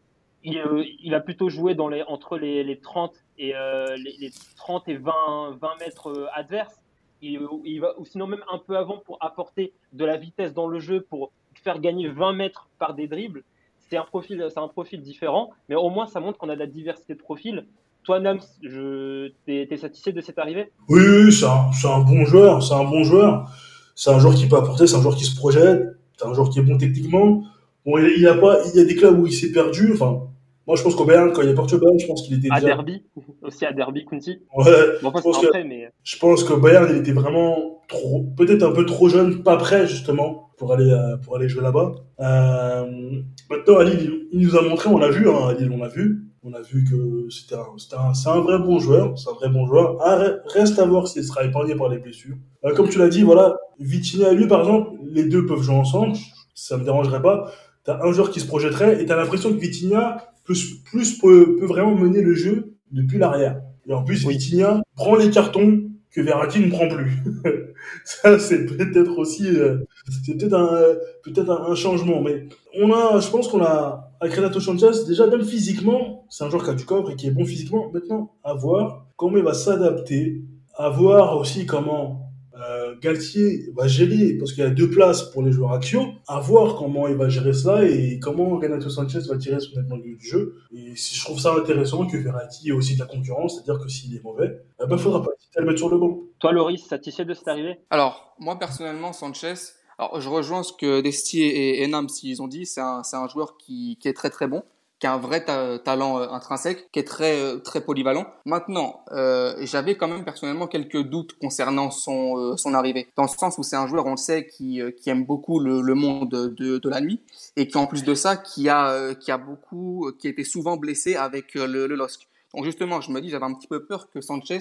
[0.44, 4.30] il, euh, a plutôt joué dans les, entre les, les 30 et euh, les, les,
[4.57, 5.12] 30 et 20,
[5.61, 6.80] 20 mètres adverses.
[7.22, 11.07] Il, ou sinon même un peu avant pour apporter de la vitesse dans le jeu,
[11.09, 13.44] pour faire gagner 20 mètres par des dribbles.
[13.78, 16.61] C'est un profil, c'est un profil différent, mais au moins ça montre qu'on a de
[16.61, 17.64] la diversité de profils.
[18.03, 20.72] Toi, Nams, je, t'es, es satisfait de cette arrivée?
[20.88, 21.00] Oui,
[21.44, 23.48] un, bon joueur, c'est un bon joueur
[23.95, 26.51] c'est un joueur qui peut apporter, c'est un joueur qui se projette, c'est un joueur
[26.51, 27.45] qui est bon techniquement.
[27.84, 29.90] Bon, il, y a pas, il y a des clubs où il s'est perdu.
[29.93, 30.28] Enfin,
[30.66, 32.49] moi, je pense qu'au Bayern, quand il est parti au Bayern, je pense qu'il était
[32.51, 33.03] à Derby,
[33.43, 34.38] aussi à Derby, Kunti.
[34.57, 34.64] Ouais.
[34.64, 35.90] je, pense que, mais...
[36.05, 39.86] je pense qu'au Bayern, il était vraiment trop, peut-être un peu trop jeune, pas prêt
[39.88, 41.95] justement pour aller euh, pour aller jouer là-bas.
[42.20, 45.78] Euh, maintenant, à Lille, il nous a montré, on l'a vu, hein, à Lille, on
[45.78, 46.32] l'a vu.
[46.45, 49.64] On a vu que c'était un, c'est un, vrai bon joueur, c'est un vrai bon
[49.64, 49.97] joueur.
[50.01, 52.34] Ah, reste à voir s'il sera épargné par les blessures.
[52.64, 55.76] Euh, comme tu l'as dit, voilà, Vitinha et lui, par exemple, les deux peuvent jouer
[55.76, 56.16] ensemble,
[56.53, 57.53] ça me dérangerait pas.
[57.84, 61.66] T'as un joueur qui se projetterait et t'as l'impression que Vitinha plus, plus peut, peut,
[61.66, 63.61] vraiment mener le jeu depuis l'arrière.
[63.86, 67.22] Et en plus, Vitinha prend les cartons que Verratti ne prend plus.
[68.05, 69.78] ça, c'est peut-être aussi, euh,
[70.24, 70.80] c'est peut-être un,
[71.22, 72.20] peut-être un, changement.
[72.20, 76.49] Mais on a, je pense qu'on a, avec Renato Sanchez, déjà, même physiquement, c'est un
[76.49, 77.91] joueur qui a du corps et qui est bon physiquement.
[77.93, 80.43] Maintenant, à voir comment il va s'adapter,
[80.77, 85.43] à voir aussi comment euh, Galtier va gérer, parce qu'il y a deux places pour
[85.43, 89.37] les joueurs action, à voir comment il va gérer ça et comment Renato Sanchez va
[89.39, 90.55] tirer son épingle du jeu.
[90.73, 93.91] Et si je trouve ça intéressant que Verratti ait aussi de la concurrence, c'est-à-dire que
[93.91, 96.20] s'il est mauvais, il ne faudra pas le mettre sur le banc.
[96.39, 99.55] Toi, Loris, satisfait de cette arrivée Alors, moi personnellement, Sanchez,
[100.03, 103.57] alors je rejoins ce que Destier et Enam s'ils ont dit, c'est un, un, joueur
[103.57, 104.64] qui, qui est très très bon
[104.98, 108.24] qui a un vrai talent euh, intrinsèque, qui est très euh, très polyvalent.
[108.44, 113.59] Maintenant, euh, j'avais quand même personnellement quelques doutes concernant son son arrivée, dans le sens
[113.59, 116.88] où c'est un joueur, on le sait, qui qui aime beaucoup le, monde de, de
[116.88, 117.20] la nuit
[117.57, 121.16] et qui en plus de ça, qui a qui a beaucoup, qui été souvent blessé
[121.16, 122.28] avec le, le LOSC.
[122.55, 124.61] Donc justement, je me dis, j'avais un petit peu peur que Sanchez,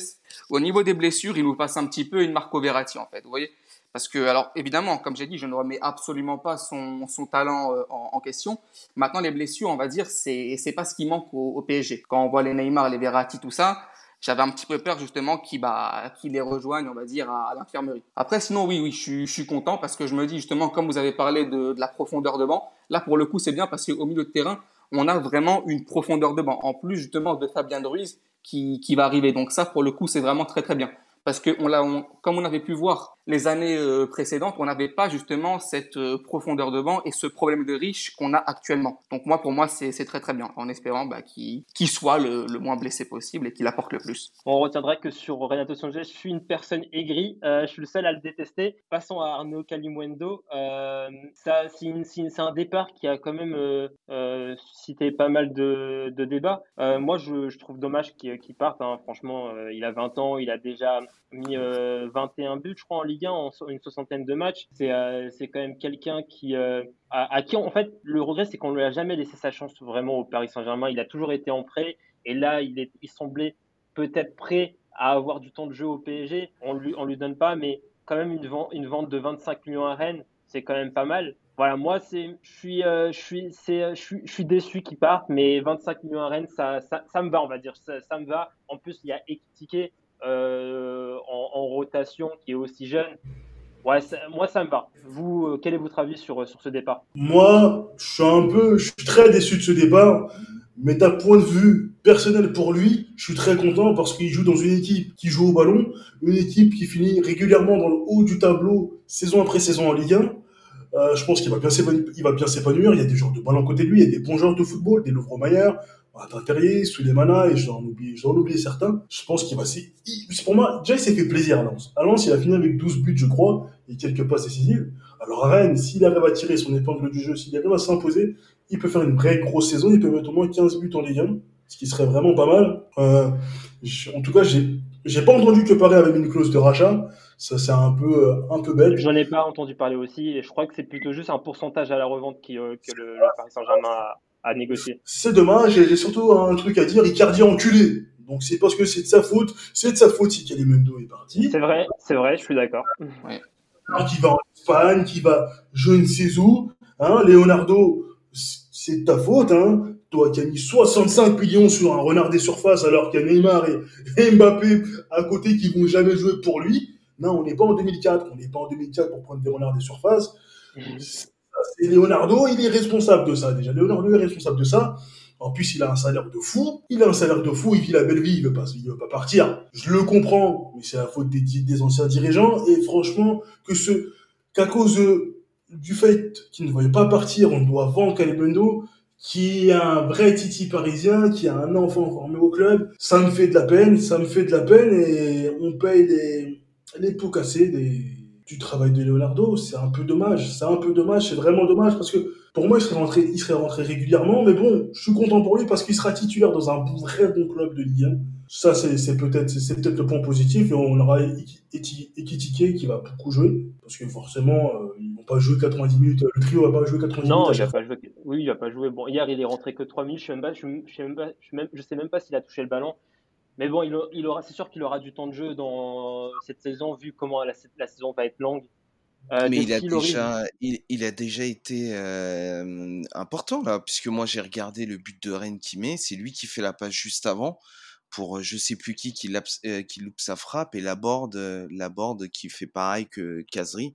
[0.50, 3.22] au niveau des blessures, il nous fasse un petit peu une Marco Verratti en fait.
[3.24, 3.52] Vous voyez,
[3.94, 7.74] parce que, alors évidemment, comme j'ai dit, je ne remets absolument pas son, son talent
[7.74, 8.58] euh, en, en, question.
[8.96, 12.04] Maintenant, les blessures, on va dire, c'est c'est pas ce qui manque au, au, PSG.
[12.08, 13.82] Quand on voit les Neymar, les Verratti, tout ça,
[14.22, 17.54] j'avais un petit peu peur justement qu'il bah, qu les rejoigne, on va dire, à,
[17.56, 18.04] l'infirmerie.
[18.16, 20.70] Après, sinon, oui, oui, je suis, je suis content parce que je me dis justement,
[20.70, 23.52] comme vous avez parlé de, de la profondeur de banc, là pour le coup, c'est
[23.52, 24.60] bien parce qu'au milieu de terrain,
[24.94, 26.60] on a vraiment une profondeur de banc.
[26.64, 29.34] En plus justement de Fabien Ruiz qui, qui va arriver.
[29.34, 30.90] Donc ça, pour le coup, c'est vraiment très très bien
[31.24, 31.84] parce que on l'a,
[32.22, 36.18] comme on avait pu voir les années euh, précédentes, on n'avait pas justement cette euh,
[36.24, 39.02] profondeur de banc et ce problème de riche qu'on a actuellement.
[39.12, 42.76] Donc moi, pour moi, c'est très très bien, en espérant bah, qu'il soit le, moins
[42.76, 44.32] blessé possible et qu'il apporte le plus.
[44.46, 47.88] On retiendra que sur Renato Sanchez, je suis une personne aigrie, euh, je suis le
[47.88, 48.76] seul à le détester.
[48.90, 50.44] Passons à Arnaud Calimuendo.
[50.54, 56.62] Euh, c'est un départ qui a quand même euh, suscité pas mal de, débats.
[56.78, 58.82] moi, je, je, trouve dommage qu'il parte.
[58.82, 59.00] Hein.
[59.04, 61.00] Franchement, il a 20 ans, il a déjà
[61.32, 64.68] mis 21 buts, je crois, en Ligue en une soixantaine de matchs.
[64.72, 68.74] C'est euh, quand même quelqu'un qui euh, à, qui en fait le regret c'est qu'on
[68.74, 70.90] lui a jamais laissé sa chance vraiment au Paris Saint-Germain.
[70.90, 73.56] Il a toujours été en prêt et là il est il semblait
[73.94, 76.52] peut-être prêt à avoir du temps de jeu au PSG.
[76.62, 79.66] On lui on lui donne pas, mais quand même une vente une vente de 25
[79.66, 81.36] millions à Rennes, c'est quand même pas mal.
[81.58, 84.98] Voilà, moi c'est je suis euh, je suis c'est je suis je suis déçu qu'il
[84.98, 88.20] parte, mais 25 millions à Rennes ça, ça, me va on va dire ça, ça
[88.20, 88.52] me va.
[88.68, 89.94] En plus il y a Ekitike
[90.26, 93.18] euh, en, rotation qui est aussi jeune.
[93.86, 94.00] Ouais,
[94.32, 94.90] moi ça me va.
[95.06, 97.04] Vous, euh, quel est votre avis sur, sur ce départ?
[97.16, 100.32] Moi, je suis un peu, je suis très déçu de ce départ.
[100.84, 104.44] Mais d'un point de vue personnel pour lui, je suis très content parce qu'il joue
[104.44, 105.92] dans une équipe qui joue au ballon,
[106.24, 110.14] une équipe qui finit régulièrement dans le haut du tableau saison après saison en Ligue
[110.14, 110.34] 1.
[110.94, 112.06] Euh, je pense qu'il va bien s'épanouir.
[112.18, 112.94] Il va bien s'épanouir.
[112.94, 114.02] Il y a des joueurs de ballon à côté de lui.
[114.02, 115.78] Il y a des bons joueurs de football, des Louvre Maillard,
[116.14, 119.02] Martin Terrier, Souleymana, et je dois en oublier, je dois en oublier certains.
[119.10, 119.94] Je pense qu'il va, c'est,
[120.44, 121.94] pour moi, déjà, il s'est fait plaisir à Lens.
[121.96, 124.92] À Lens, il a fini avec 12 buts, je crois, et quelques passes décisives.
[125.22, 128.36] Alors, à Rennes, s'il arrive à tirer son épingle du jeu, s'il arrive à s'imposer,
[128.70, 129.90] il peut faire une vraie grosse saison.
[129.92, 131.38] Il peut mettre au moins 15 buts en Ligue 1,
[131.68, 132.84] ce qui serait vraiment pas mal.
[132.98, 133.30] Euh,
[134.16, 134.68] en tout cas, j'ai,
[135.06, 137.08] j'ai pas entendu que Paris avait une clause de rachat.
[137.38, 138.98] Ça, c'est un peu, euh, un peu bête.
[138.98, 141.92] J'en ai pas entendu parler aussi, et je crois que c'est plutôt juste un pourcentage
[141.92, 145.02] à la revente qui, euh, que le, le Paris Saint-Germain a, à négocier.
[145.06, 148.04] C'est dommage, j'ai surtout un truc à dire, Icardi enculé.
[148.28, 151.08] Donc c'est parce que c'est de sa faute, c'est de sa faute si Kalimundo est
[151.08, 151.50] parti.
[151.52, 152.86] C'est vrai, c'est vrai, je suis d'accord.
[153.26, 153.42] Ouais.
[154.08, 156.72] Qui va en Espagne, qui va je ne sais où.
[157.00, 159.52] Hein, Leonardo, c'est de ta faute.
[159.52, 159.96] Hein.
[160.12, 163.26] Toi qui as mis 65 millions sur un renard des surfaces alors qu'il y a
[163.26, 163.66] Neymar
[164.18, 167.00] et Mbappé à côté qui vont jamais jouer pour lui.
[167.20, 168.28] Non, on n'est pas en 2004.
[168.32, 170.34] On n'est pas en 2004 pour prendre des renards des surfaces.
[170.76, 170.82] Mmh.
[171.80, 173.54] Et Leonardo, il est responsable de ça.
[173.54, 174.96] Déjà, Leonardo est responsable de ça.
[175.40, 176.82] En plus, il a un salaire de fou.
[176.90, 177.74] Il a un salaire de fou.
[177.74, 178.38] Il vit la belle vie.
[178.38, 179.64] Il veut pas, veut pas partir.
[179.74, 182.66] Je le comprends, mais c'est la faute des, anciens dirigeants.
[182.68, 183.74] Et franchement, que
[184.54, 185.00] qu'à cause
[185.70, 188.84] du fait qu'il ne voyait pas partir, on doit vendre Calibendo,
[189.18, 192.92] qui est un vrai titi parisien, qui a un enfant formé au club.
[193.00, 193.98] Ça me fait de la peine.
[193.98, 196.62] Ça me fait de la peine et on paye les,
[197.00, 198.21] les pots cassés des,
[198.52, 199.56] du travail de Leonardo.
[199.56, 200.52] C'est un peu dommage.
[200.52, 201.30] C'est un peu dommage.
[201.30, 204.44] C'est vraiment dommage parce que pour moi, il serait rentré, il serait rentré régulièrement.
[204.44, 207.48] Mais bon, je suis content pour lui parce qu'il sera titulaire dans un vrai bon
[207.48, 208.18] club de Ligue 1.
[208.50, 210.72] Ça, c'est peut-être c'est peut-être le point positif.
[210.72, 211.20] Et on aura
[211.72, 216.24] Ekitike qui va beaucoup jouer parce que forcément, euh, ils vont pas jouer 90 minutes.
[216.36, 217.56] Le trio va pas jouer 90 non, minutes.
[217.58, 218.90] Il va pas jouer, oui, il va pas jouer.
[218.90, 220.20] Bon, hier, il est rentré que 3 minutes.
[220.20, 222.36] Je sais même pas, je, sais même pas, je, même, je sais même pas s'il
[222.36, 222.96] a touché le ballon.
[223.62, 226.64] Mais bon, il, il aura, c'est sûr qu'il aura du temps de jeu dans cette
[226.64, 228.66] saison, vu comment la, la saison va être longue.
[229.32, 234.26] Euh, mais il a, déjà, il, il, a déjà été euh, important là, puisque moi
[234.26, 237.28] j'ai regardé le but de Rennes qui met, c'est lui qui fait la passe juste
[237.28, 237.60] avant
[238.10, 239.32] pour je sais plus qui qui,
[239.68, 243.94] euh, qui loupe sa frappe et la board, la board qui fait pareil que Kazri,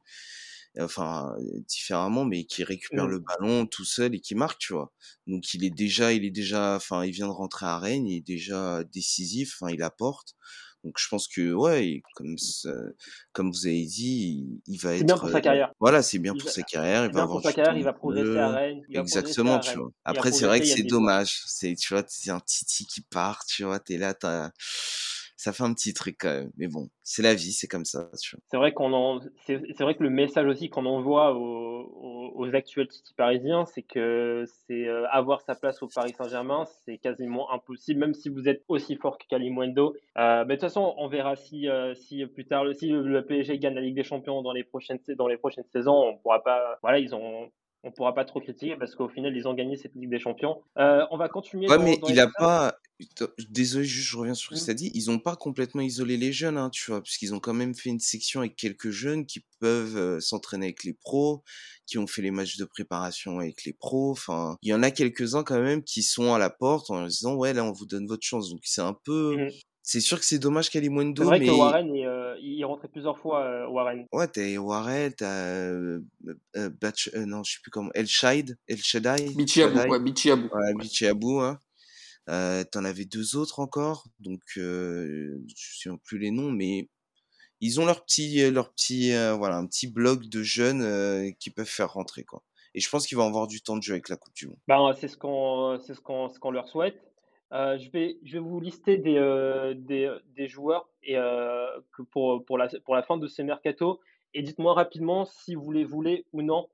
[0.81, 1.35] enfin
[1.69, 3.11] différemment, mais qui récupère mmh.
[3.11, 4.93] le ballon tout seul et qui marque, tu vois.
[5.27, 8.17] Donc il est déjà, il est déjà, enfin il vient de rentrer à Rennes, il
[8.19, 10.35] est déjà décisif, enfin il apporte.
[10.87, 12.37] Donc je pense que ouais, comme
[13.33, 14.99] comme vous avez dit, il, va être.
[14.99, 15.73] C'est bien pour sa carrière.
[15.81, 17.05] Voilà, c'est bien pour sa carrière.
[17.07, 18.83] Il va avoir pour sa carrière, il va progresser à Rennes.
[18.91, 19.91] Exactement, tu vois.
[20.05, 21.43] Après, c'est vrai que c'est dommage.
[21.47, 24.53] C'est, tu vois, c'est un Titi qui part, tu vois, t'es là, t'as
[25.47, 26.51] ça fait un petit truc quand même.
[26.57, 28.11] Mais bon, c'est la vie, c'est comme ça.
[28.15, 33.15] C'est vrai qu'on c'est vrai que le message aussi qu'on envoie aux, aux, actuels Titi
[33.15, 38.15] parisiens, c'est que c'est euh, avoir sa place au Paris Saint-Germain, c'est quasiment impossible, même
[38.15, 39.95] si vous êtes aussi fort que Kalimundo.
[40.19, 43.61] Euh, mais de toute façon, on verra si, euh, si plus tard, si le PSG
[43.61, 46.79] gagne la Ligue des Champions dans les prochaines, dans les prochaines saisons, on pourra pas.
[46.83, 47.53] Voilà, ils ont
[47.83, 50.63] on pourra pas trop critiquer parce qu'au final ils ont gagné cette Ligue des Champions.
[50.79, 51.69] Euh, on va continuer.
[51.69, 52.77] Ouais, mais il a pas.
[53.51, 54.91] Désolé, juste je reviens sur ce que tu as dit.
[54.95, 57.91] Ils ont pas complètement isolé les jeunes, hein, tu vois, puisqu'ils ont quand même fait
[57.91, 61.43] une section avec quelques jeunes qui peuvent euh, s'entraîner avec les pros,
[61.87, 64.11] qui ont fait les matchs de préparation avec les pros.
[64.13, 67.35] Enfin, il y en a quelques-uns quand même qui sont à la porte en disant
[67.35, 68.51] ouais là on vous donne votre chance.
[68.51, 69.37] Donc c'est un peu.
[69.37, 69.51] Mmh.
[69.89, 71.23] C'est sûr que c'est dommage qu'Alimundo.
[71.23, 71.47] C'est vrai mais...
[71.47, 74.05] que Warren, est, euh, il rentrait plusieurs fois, euh, Warren.
[74.13, 75.27] Ouais, t'as Warren, t'as.
[75.29, 76.01] Euh,
[76.57, 77.91] euh, Batch, euh, non, je sais plus comment.
[77.95, 79.33] El Shide, El Shaddai.
[79.37, 80.49] Bichiabou, ouais, Bichiabou.
[80.53, 81.61] Ouais, Bichiabou, hein.
[82.29, 86.89] Euh, T'en avais deux autres encore, donc euh, je ne sais plus les noms, mais
[87.61, 91.93] ils ont leur petit, leur petit, voilà, un petit bloc de jeunes qui peuvent faire
[91.93, 92.43] rentrer, quoi.
[92.75, 94.59] Et je pense qu'ils vont avoir du temps de jeu avec la Coupe du Monde.
[94.67, 97.01] Ben, c'est ce qu'on, c'est ce qu'on, ce qu'on leur souhaite.
[97.53, 101.67] Euh, je, vais, je vais vous lister des, euh, des, des, joueurs et, euh,
[101.97, 104.01] que pour, pour, la, pour la fin de ce mercato.
[104.35, 106.69] Et dites-moi rapidement si vous les voulez ou non.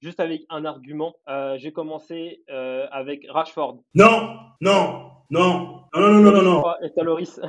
[0.00, 1.14] juste avec un argument.
[1.56, 3.82] J'ai commencé avec Rashford.
[3.94, 6.62] Non, non, non, non, non, non, non, non.
[6.82, 7.40] Et Loris.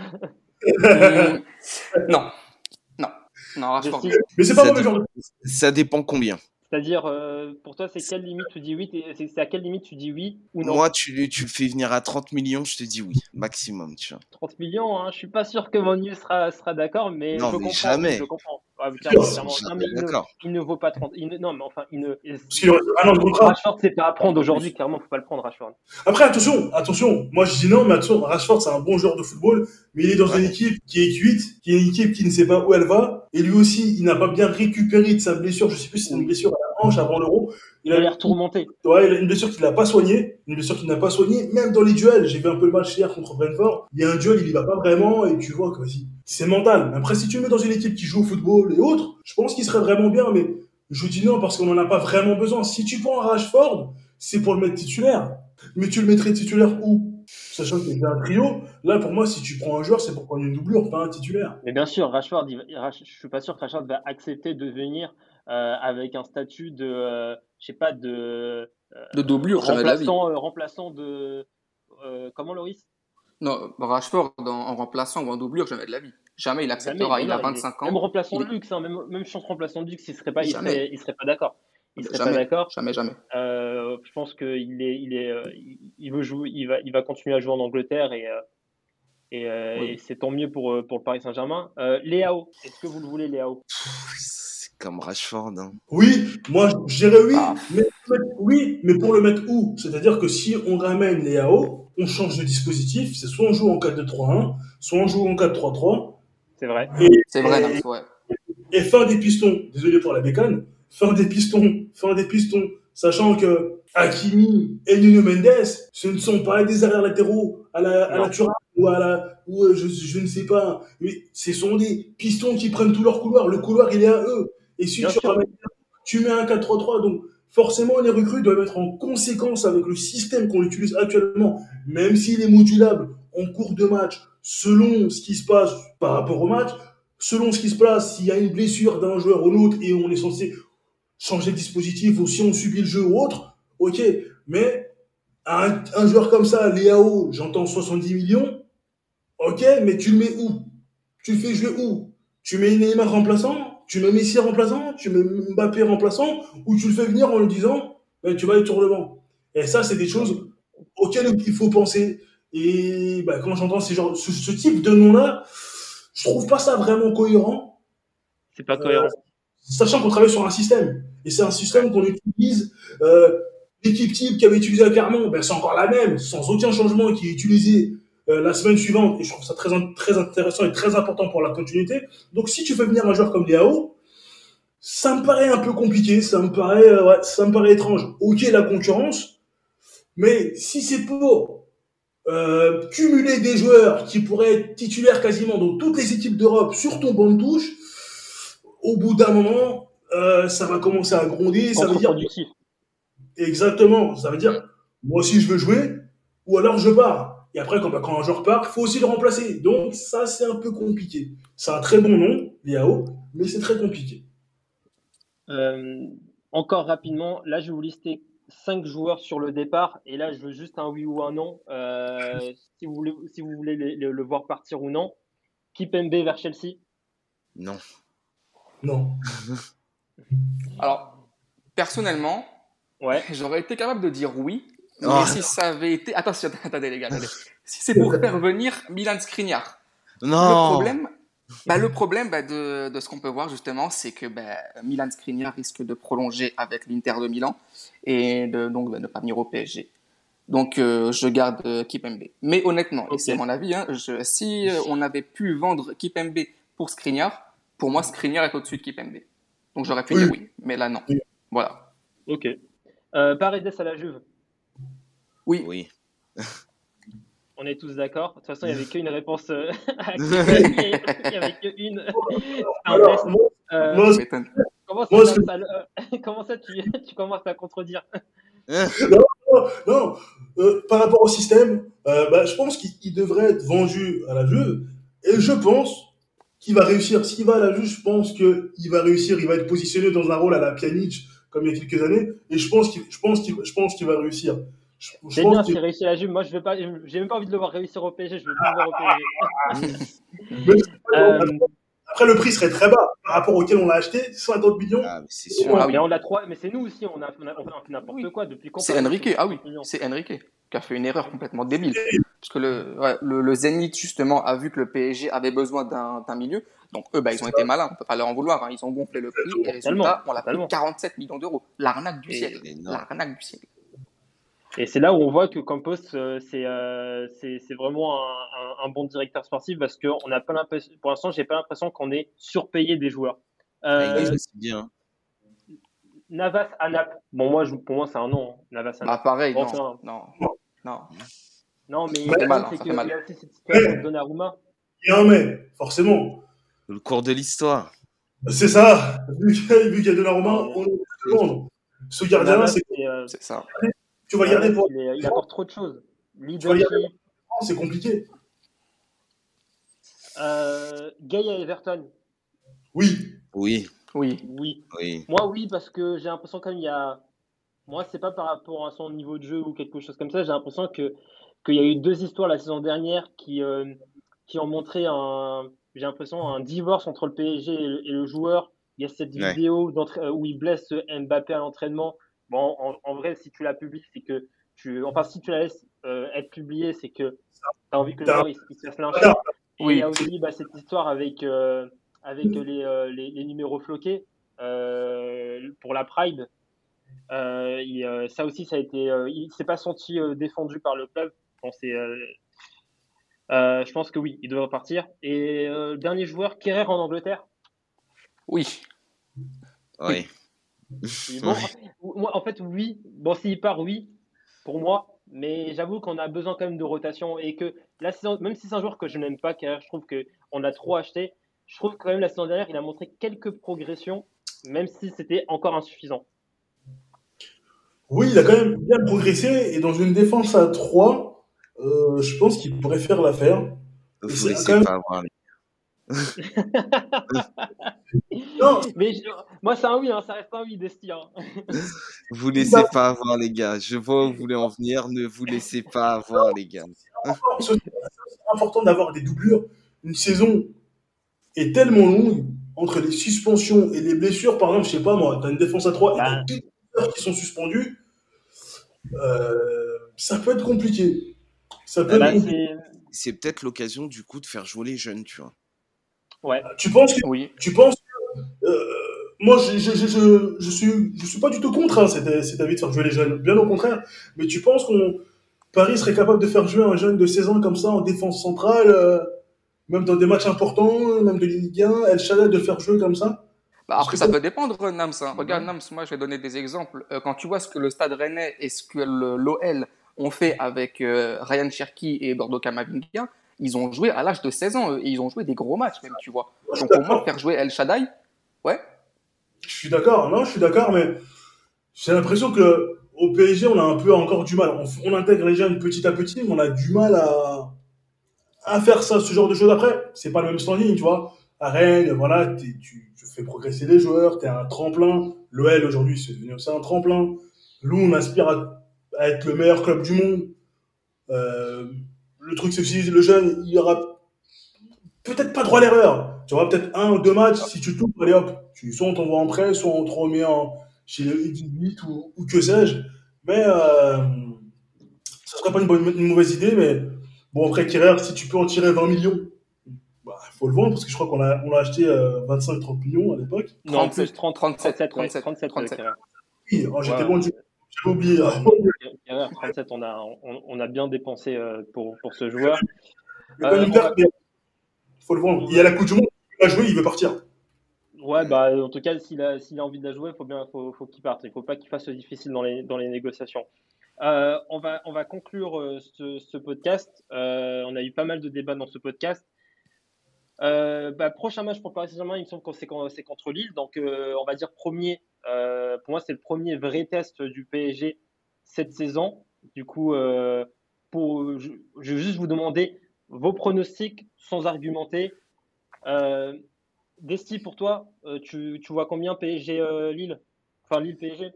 [2.10, 2.32] non,
[3.00, 3.10] non,
[3.58, 4.08] non, Rashford.
[4.38, 5.04] Mais c'est pas genre
[5.44, 6.38] Ça dépend combien.
[6.76, 9.96] C'est-à-dire, euh, pour toi, c'est quelle limite tu dis oui C'est à quelle limite tu
[9.96, 10.76] dis oui ou non?
[10.76, 14.14] Moi, tu, tu le fais venir à 30 millions, je te dis oui, maximum, tu
[14.14, 14.20] vois.
[14.32, 17.56] 30 millions, hein, je suis pas sûr que Monu sera, sera d'accord, mais, non, je,
[17.58, 18.18] mais comprends, jamais.
[18.18, 18.62] je comprends.
[18.78, 19.34] Ouais, clairement, sûr.
[19.36, 19.52] clairement.
[19.64, 20.28] Ah, Non, mais il ne, D'accord.
[20.44, 21.12] il ne vaut pas 30.
[21.16, 22.08] il ne- non, mais enfin, il ne.
[22.10, 23.48] De contrat.
[23.48, 25.72] Rashford, c'est pas à prendre aujourd'hui, clairement, faut pas le prendre, Rashford.
[26.06, 27.30] Après, attention, attention.
[27.32, 30.10] Moi, je dis non, mais attention, Rashford, c'est un bon joueur de football, mais il
[30.12, 30.40] est dans Ouais.
[30.40, 32.84] une équipe qui est cuite, qui est une équipe qui ne sait pas où elle
[32.84, 33.30] va.
[33.32, 35.70] Et lui aussi, il n'a pas bien récupéré de sa blessure.
[35.70, 37.52] Je sais plus si c'est une blessure à la hanche avant l'euro.
[37.84, 38.68] Il a, l'air tout remonté.
[38.86, 40.40] ouais, il a une blessure qu'il n'a pas soignée.
[40.48, 41.50] Une blessure qu'il n'a pas soignée.
[41.54, 43.88] Même dans les duels, j'ai vu un peu le match hier contre Brentford.
[43.94, 46.08] Il y a un duel, il y va pas vraiment, et tu vois que vas-y,
[46.26, 46.92] c'est mental.
[46.96, 49.34] Après, si tu le mets dans une équipe qui joue au football et autres, je
[49.36, 50.56] pense qu'il serait vraiment bien, mais
[50.90, 52.64] je dis non parce qu'on en a pas vraiment besoin.
[52.64, 55.32] Si tu prends un Rashford, c'est pour le mettre titulaire.
[55.76, 57.12] Mais tu le mettrais titulaire où?
[57.28, 60.14] Sachant qu'il y a un trio, là pour moi, si tu prends un joueur, c'est
[60.14, 61.58] pour prendre une doublure, pas un titulaire.
[61.66, 65.16] Mais bien sûr, Rashford, va- je suis pas sûr que Rashford va accepter de venir
[65.48, 68.70] avec un statut de, euh, je sais pas, de
[69.14, 71.46] De doublure, de la remplaçant, euh, remplaçant de,
[72.06, 72.88] euh, comment Loris?
[73.42, 76.14] Non, Rashford en, en remplaçant ou en doublure, jamais de la vie.
[76.38, 77.10] Jamais il acceptera.
[77.18, 78.00] Jamais, il a voilà, 25 Même ans.
[78.00, 80.52] remplaçant Il- de luxe, hein, même, même chance remplaçant de luxe, il serait pas, il
[80.52, 81.56] serait, il serait pas d'accord.
[81.98, 82.32] Il serait Jamais.
[82.32, 82.70] pas d'accord.
[82.72, 83.12] Jamais, jamais.
[83.36, 86.92] Euh, je pense qu'il est, il est, euh, il- il veut jouer, il va, il
[86.92, 88.42] va continuer à jouer en Angleterre et, euh,
[89.32, 89.92] et, euh, Oui.
[89.92, 91.72] et c'est tant mieux pour, euh, pour le Paris Saint-Germain.
[91.78, 93.64] Euh, Léao, est-ce que vous le voulez, Léao?
[94.80, 95.54] Comme Rashford.
[95.58, 95.74] Hein.
[95.92, 97.56] Oui, moi je dirais oui, Ah.
[97.74, 99.76] mais, mais- oui, mais pour le mettre où?
[99.78, 103.70] C'est-à-dire que si on ramène les AO, on change de dispositif, c'est soit on joue
[103.70, 106.12] en 4-2-3-1, soit on joue en 4-3-3,
[106.60, 106.90] C'est vrai.
[107.28, 108.00] C'est vrai, Et- ouais.
[108.72, 112.64] et fin des pistons, désolé pour la bécane, fin des pistons, fin des pistons,
[112.94, 118.06] sachant que Hakimi et Nuno Mendes, ce ne sont pas des arrières latéraux à la,
[118.06, 118.30] à la
[118.78, 122.56] ou à la, ou euh, je, je ne sais pas, mais ce sont des pistons
[122.56, 124.52] qui prennent tout leur couloir, le couloir il est à eux.
[124.80, 125.48] Et si tu ramènes,
[126.06, 130.48] tu mets un 4-3-3, donc forcément les recrues doivent être en conséquence avec le système
[130.48, 135.46] qu'on utilise actuellement, même s'il est modulable en cours de match, selon ce qui se
[135.46, 136.72] passe par rapport au match,
[137.18, 139.94] selon ce qui se passe, s'il y a une blessure d'un joueur ou l'autre et
[139.94, 140.54] on est censé
[141.18, 144.02] changer de dispositif ou si on subit le jeu ou autre, ok.
[144.48, 144.92] Mais
[145.46, 148.62] un, un joueur comme ça, Léao, j'entends 70 millions,
[149.40, 150.62] ok, mais tu le mets où?
[151.24, 152.12] Tu le fais jouer où?
[152.44, 153.75] Tu mets Neymar remplaçant?
[153.88, 155.24] Tu mets Messi remplaçant Tu mets
[155.54, 159.20] Mbappé remplaçant Ou tu le fais venir en lui disant, ben, tu vas être banc
[159.54, 160.50] Et ça, c'est des choses
[160.98, 162.22] auxquelles il faut penser.
[162.54, 165.44] Et bah, quand j'entends ces genres, ce, ce type de nom-là,
[166.14, 167.80] je trouve pas ça vraiment cohérent,
[168.56, 169.08] C'est pas cohérent.
[169.62, 171.04] sachant qu'on travaille sur un système.
[171.26, 172.72] Et c'est un système qu'on utilise.
[173.02, 173.38] Euh,
[173.84, 177.14] L'équipe type qui avait utilisé à Clermont, ben, c'est encore la même, sans aucun changement,
[177.14, 177.95] qui est utilisée
[178.30, 179.20] euh, la semaine suivante.
[179.20, 182.02] Et je trouve ça très, très intéressant et très important pour la continuité.
[182.34, 183.96] Donc si tu fais venir un joueur comme Léao,
[184.88, 188.06] ça me paraît un peu compliqué, ça me paraît, euh, ouais, ça me paraît étrange.
[188.20, 189.42] Ok, la concurrence,
[190.16, 191.66] mais si c'est pour
[192.28, 197.00] euh, cumuler des joueurs qui pourraient être titulaires quasiment dans toutes les équipes d'Europe sur
[197.00, 197.68] ton banc de touche,
[198.84, 201.74] au bout d'un moment, euh, ça va commencer à gronder.
[201.74, 202.16] Ça veut dire
[203.38, 204.70] exactement, ça veut dire
[205.04, 205.96] moi aussi je veux jouer,
[206.46, 207.35] ou alors je pars.
[207.56, 209.60] Et après, quand, bah, quand un joueur part, il faut aussi le remplacer.
[209.62, 211.32] Donc ça, c'est un peu compliqué.
[211.56, 214.26] C'est un très bon nom, Liao, mais c'est très compliqué.
[215.50, 216.06] Euh,
[216.52, 220.00] encore rapidement, là, je vais vous lister cinq joueurs sur le départ.
[220.06, 221.60] Et là, je veux juste un oui ou un non.
[221.70, 222.40] Euh,
[222.78, 225.14] si, vous voulez, si vous voulez le, le- le voir partir ou non.
[225.74, 226.76] Kipembe vers Chelsea.
[227.56, 227.78] Non.
[228.84, 229.12] Non.
[230.80, 231.18] Alors,
[231.76, 232.46] personnellement,
[233.02, 233.22] Ouais.
[233.34, 234.66] j'aurais été capable de dire oui,
[235.02, 236.14] mais Oh, si ça avait été...
[236.16, 237.28] Attention, attendez les gars, attendez.
[237.64, 239.80] Si c'est pour faire venir Milan Skriniar,
[240.22, 240.70] Non.
[240.70, 241.10] le problème,
[241.66, 245.10] bah, le problème bah, de, de ce qu'on peut voir justement, c'est que bah, Milan
[245.12, 247.58] Skriniar risque de prolonger avec l'Inter de Milan
[248.04, 249.90] et de, donc de ne pas venir au PSG.
[250.48, 252.24] Donc euh, je garde euh, Kipembe.
[252.44, 256.38] Mais honnêtement, et c'est mon avis, hein, je, si euh, on avait pu vendre Kipembe
[256.78, 259.18] pour Skriniar, pour moi Skriniar est au-dessus de Kipembe.
[259.76, 260.22] Donc j'aurais pu Oui.
[260.24, 261.02] dire oui, mais là non.
[261.10, 261.20] Oui.
[261.52, 261.92] Voilà.
[262.28, 262.48] Ok.
[263.16, 264.20] Euh, Paredes à la Juve.
[265.46, 265.88] Oui, Oui.
[267.58, 268.32] On est tous d'accord.
[268.34, 269.50] De toute façon, il n'y avait qu'une réponse.
[269.50, 272.04] euh, à il n'y avait qu'une.
[272.84, 274.12] Alors, moi, Euh, moi,
[274.86, 275.24] comment, ça, moi,
[275.56, 276.74] euh, comment ça, tu,
[277.08, 278.04] tu commences à contredire?
[279.88, 280.16] Non,
[280.58, 284.34] euh, par rapport au système, euh, bah, je pense qu'il il devrait être vendu à
[284.34, 284.88] la Juve.
[285.24, 286.14] Et je pense
[286.60, 287.26] qu'il va réussir.
[287.26, 289.40] S'il va à la Juve, je pense qu'il va réussir.
[289.40, 292.04] Il va être positionné dans un rôle à la Pjanic, comme il y a quelques
[292.04, 292.32] années.
[292.50, 294.58] Et je pense qu'il, je pense qu'il, je pense qu'il va réussir.
[294.98, 296.30] Je, je C'est bien qu'il- s'il réussit à la Juve.
[296.32, 296.76] Moi, je veux pas.
[296.78, 298.40] J'ai même pas envie de le voir réussir au PSG.
[298.40, 299.94] Je veux pas le voir au PSG.
[300.68, 301.40] Mais- Euh,
[302.08, 305.02] Après, le prix serait très bas par rapport auquel on l'a acheté, 50 millions.
[305.04, 305.76] Ah, mais c'est sûr.
[305.76, 305.94] Ah oui.
[305.94, 306.46] Mais on l'a trois.
[306.46, 307.06] Mais c'est nous aussi.
[307.06, 308.32] On a, on a, on a fait n'importe Oui.
[308.32, 310.28] quoi depuis quand C'est Enrique, ah oui, c'est Enrique
[310.70, 311.94] qui a fait une erreur complètement débile.
[312.42, 315.84] Parce que le, ouais, le, le Zénith, justement, a vu que le PSG avait besoin
[315.84, 316.64] d'un d'un milieu.
[316.94, 317.90] Donc, eux, bah, ils ont été malins.
[317.92, 318.64] On peut pas leur en vouloir.
[318.64, 318.70] hein.
[318.72, 319.62] Ils ont gonflé le prix.
[319.66, 320.68] Et résultat, on l'a payé Totalement.
[320.68, 321.64] 47 millions d'euros.
[321.80, 322.62] L'arnaque du siècle.
[322.84, 323.66] L'arnaque du siècle.
[324.78, 328.28] Et c'est là où on voit que Campos, euh, c'est euh, c'est vraiment un,
[328.60, 331.92] un- un bon directeur sportif parce qu'on n'a pas l'impression, pour l'instant, j'ai pas l'impression
[331.92, 333.38] qu'on est surpayé des joueurs.
[333.82, 334.80] Ah, Euh, bien.
[334.80, 334.90] hein.
[336.30, 337.18] Navas à Naples.
[337.32, 338.56] Bon, moi, je- pour moi, c'est un nom.
[338.58, 338.64] hein.
[338.72, 339.24] Navas à Naples.
[339.24, 340.00] pareil, non.
[340.04, 340.24] Non.
[340.84, 341.02] Non.
[341.88, 344.56] Non, mais le hein, c'est que il y a aussi cette situation de Donnarumma.
[345.04, 346.44] Il y a un mais, forcément.
[346.88, 347.92] Le cours de l'histoire.
[348.48, 349.20] C'est ça.
[349.40, 349.68] Vu qu'il
[350.06, 350.90] y a- a Romain, on est
[351.32, 351.68] demande.
[352.10, 353.64] Ce gardien, Navas, c'est c'est, C'est ça.
[354.28, 356.02] Tu vas le garder Navas, pour il, est- il apporte trop de choses.
[356.40, 356.86] Leadership,
[357.62, 358.26] c'est compliqué.
[360.40, 362.10] euh, Gay à Everton.
[362.94, 363.08] Oui.
[363.54, 364.40] Oui, Oui.
[364.48, 364.86] Oui.
[365.00, 365.26] oui.
[365.30, 367.22] Moi, oui, parce que j'ai l'impression qu'il y a.
[367.88, 370.44] Moi, c'est pas par rapport à son niveau de jeu ou quelque chose comme ça.
[370.44, 371.14] J'ai l'impression que
[371.66, 373.94] qu'il y a eu deux histoires la saison dernière qui euh,
[374.48, 375.70] qui ont montré un.
[375.94, 378.72] J'ai l'impression un divorce entre le PSG et le, et le joueur.
[378.98, 379.54] Il y a cette Ouais.
[379.54, 379.92] vidéo
[380.34, 382.16] où il blesse Mbappé à l'entraînement.
[382.50, 385.04] Bon, en, en vrai, si tu la publies, c'est que tu.
[385.04, 388.26] Enfin, si tu la laisses euh, être publiée, c'est que tu as envie que le
[388.28, 389.26] joueur il, il se fasse lyncher.
[389.80, 389.98] Et il Oui.
[389.98, 391.90] y a aussi bah, cette histoire avec, euh,
[392.24, 394.26] avec les, euh, les, les numéros floqués
[394.60, 396.48] euh, pour la Pride.
[397.32, 401.08] Il, ça aussi, ça a été, euh, il s'est pas senti euh, défendu par le
[401.08, 401.34] club.
[401.64, 402.16] Bon, c'est, euh,
[403.52, 405.08] euh, je pense que oui, il devrait partir.
[405.24, 407.46] Et euh, dernier joueur, Kerrer en Angleterre.
[408.48, 408.82] Oui.
[410.00, 410.28] Oui.
[411.42, 411.54] Bon,
[412.16, 413.00] moi, en fait, oui.
[413.06, 414.10] Bon, s'il part, oui,
[414.64, 415.08] pour moi.
[415.32, 418.68] Mais j'avoue qu'on a besoin quand même de rotation et que la saison, même si
[418.68, 421.34] c'est un joueur que je n'aime pas, car je trouve que on l'a trop acheté,
[421.66, 424.24] je trouve que quand même la saison dernière, il a montré quelques progressions,
[424.68, 426.26] même si c'était encore insuffisant.
[428.12, 429.72] Oui, il a quand même bien progressé.
[429.74, 431.48] Et dans une défense à 3,
[431.80, 433.62] euh, je pense qu'il pourrait faire l'affaire.
[434.22, 435.30] Vous c'est laissez quand même- pas avoir les-
[438.62, 439.22] Non, Mais je-
[439.62, 441.12] moi, c'est un oui, hein, ça reste un oui, Desti.
[441.12, 441.30] hein.
[442.32, 443.80] Vous laissez pas avoir les gars.
[443.80, 445.08] Je vois où vous voulez en venir.
[445.10, 446.86] Ne vous laissez pas avoir les gars.
[447.60, 447.80] c'est
[448.54, 449.66] important d'avoir des doublures.
[450.04, 450.66] Une saison
[451.56, 452.46] est tellement longue
[452.76, 454.58] entre les suspensions et les blessures.
[454.58, 456.44] Par exemple, je sais pas moi, tu as une défense à 3 et Bah.
[456.48, 456.62] t'as deux
[456.98, 457.98] joueurs qui sont suspendus.
[459.14, 461.36] Euh, ça peut être compliqué.
[461.86, 462.46] Ça peut Bah, être
[463.12, 465.54] C'est peut-être l'occasion du coup de faire jouer les jeunes, tu vois.
[466.46, 466.64] Ouais.
[466.78, 467.52] Tu penses que Oui.
[467.60, 468.84] Tu penses que, euh,
[469.40, 472.44] moi, je, je, je, je, je suis, je suis pas du tout contre hein, cet,
[472.44, 474.02] cet avis de faire jouer les jeunes, bien au contraire.
[474.38, 475.16] Mais tu penses qu'on
[475.74, 478.42] Paris serait capable de faire jouer un jeune de 16 ans comme ça en défense
[478.42, 479.20] centrale, euh,
[479.90, 482.98] même dans des matchs importants, même de Ligue 1, El Shaddai de le faire jouer
[482.98, 483.46] comme ça?
[483.88, 485.12] Bah, Parce après, que ça peut dépendre, Nams.
[485.22, 485.36] hein.
[485.38, 487.06] Regarde, Nams, moi, je vais donner des exemples.
[487.12, 489.86] Euh, quand tu vois ce que le Stade Rennais et ce que l'OL
[490.18, 493.28] ont fait avec euh, Ryan Cherki et Gordo Kamavinga,
[493.60, 495.78] ils ont joué à l'âge de 16 ans eux, et ils ont joué des gros
[495.78, 496.52] matchs, même, tu vois.
[496.74, 498.06] Suis Donc, pour moi, faire jouer El Shaddai,
[498.64, 498.80] ouais,
[499.62, 501.16] Je suis d'accord, non, je suis d'accord, mais
[501.94, 504.72] j'ai l'impression que au PSG, on a un peu encore du mal.
[504.72, 507.72] On, on intègre les jeunes petit à petit, mais on a du mal à,
[508.66, 509.72] à faire ça, ce genre de choses.
[509.72, 511.34] Après, c'est pas le même standing, tu vois.
[511.62, 515.34] À Rennes, voilà, tu, tu fais progresser les joueurs, tu es un tremplin.
[515.52, 517.36] L'OL aujourd'hui, c'est devenu aussi un tremplin.
[517.84, 518.82] Nous, on aspire à,
[519.20, 520.48] à être le meilleur club du monde.
[521.30, 521.88] Euh,
[522.46, 524.20] le truc, c'est que si le jeune, il aura
[525.24, 526.44] peut-être pas droit à l'erreur.
[526.48, 529.14] Tu auras peut-être un ou deux matchs, si tu tombes, allez hop, tu, soit on
[529.14, 532.98] t'envoie en prêt, soit on te remet en, chez le U18 ou, ou que sais-je.
[533.48, 534.18] Mais euh,
[535.46, 537.02] ça serait pas une, bonne, une mauvaise idée, mais
[537.54, 539.40] bon, après, Kerrer, si tu peux en tirer 20 millions,
[540.24, 543.00] bah, faut le vendre, parce que je crois qu'on l'a on l'a acheté euh, 25-30
[543.00, 543.70] millions à l'époque.
[543.86, 545.98] Non, en 37, plus 30, 37, 37, ouais, 37, 37, 37.
[545.98, 546.10] Kerrer.
[546.72, 547.24] Oui, j'étais Ouais.
[547.28, 547.52] loin du.
[548.04, 548.42] J'avais oublié.
[548.42, 548.64] hein.
[549.26, 552.78] Kerrer, 37, on a, on, on a bien dépensé euh, pour, pour ce joueur.
[553.60, 553.86] Quand Euh,
[555.26, 555.68] faut le vendre.
[555.70, 556.28] Il y a la Coupe du Monde,
[556.60, 557.36] il va jouer, il veut partir.
[558.22, 560.94] Ouais, bah, en tout cas, s'il a, a envie de la jouer, faut bien, faut,
[560.94, 561.42] faut qu'il parte.
[561.44, 563.66] Il faut pas qu'il fasse difficile dans les, dans les négociations.
[564.22, 567.24] Euh, on, va, on va conclure ce, ce podcast.
[567.32, 569.46] Euh, on a eu pas mal de débats dans ce podcast.
[570.62, 573.52] Euh, bah, prochain match pour Paris Saint-Germain, il me semble que c'est, con- c'est contre
[573.52, 573.72] Lille.
[573.76, 575.22] Donc, euh, on va dire premier.
[575.48, 578.18] euh, pour moi, c'est le premier vrai test du PSG
[578.64, 579.46] cette saison.
[579.76, 580.14] Du coup,
[581.12, 583.00] pour, je, je vais juste vous demander
[583.30, 585.34] vos pronostics sans argumenter.
[587.20, 588.12] Desti, pour toi,
[588.44, 589.84] tu, tu vois combien PSG
[590.14, 590.40] Lille?
[590.84, 591.52] Enfin, Lille PSG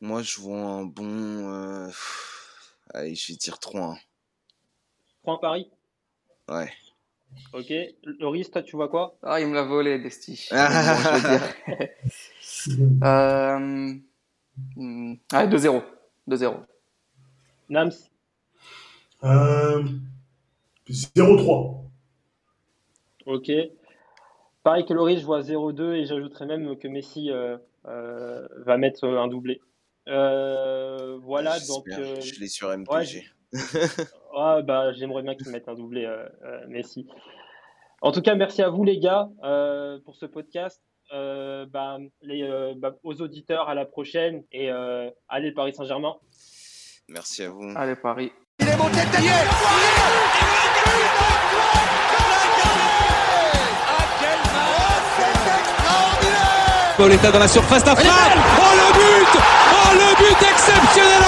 [0.00, 1.88] Moi, je vois un bon.
[2.94, 3.96] Allez, je vais dire 3-1.
[5.22, 5.70] 3 Paris?
[6.48, 6.72] Ouais.
[7.52, 7.72] Ok.
[8.20, 9.16] Loris, toi, tu vois quoi?
[9.22, 10.48] Ah, il me l'a volé, Desti.
[13.04, 13.94] Euh,
[14.76, 15.82] hmm, allez, 2-0.
[16.28, 16.54] 2-0.
[17.70, 17.92] Nams?
[19.24, 19.84] Euh,
[20.90, 21.84] 0-3.
[23.26, 23.50] Ok.
[24.64, 27.56] Pareil que Loris, je vois 0-2 et j'ajouterais même que Messi euh,
[27.86, 29.60] euh, va mettre un doublé.
[30.08, 31.86] Euh, voilà, donc.
[31.88, 32.90] Euh, Je l'ai sur MPG.
[32.90, 33.24] ouais,
[34.38, 37.06] ah, bah, j'aimerais bien qu'il mette un doublé, euh, euh, Messi.
[38.00, 40.80] En tout cas, merci à vous, les gars, euh, pour ce podcast.
[41.12, 45.72] Euh, bah, les, euh, bah, aux auditeurs, à la prochaine et euh, allez, le Paris
[45.72, 46.16] Saint-Germain.
[47.08, 47.72] Merci à vous.
[47.74, 48.30] Allez, Paris.
[56.98, 58.10] Pauletta dans la surface d'affaire.
[58.58, 59.40] Oh le but
[59.72, 61.27] Oh le but exceptionnel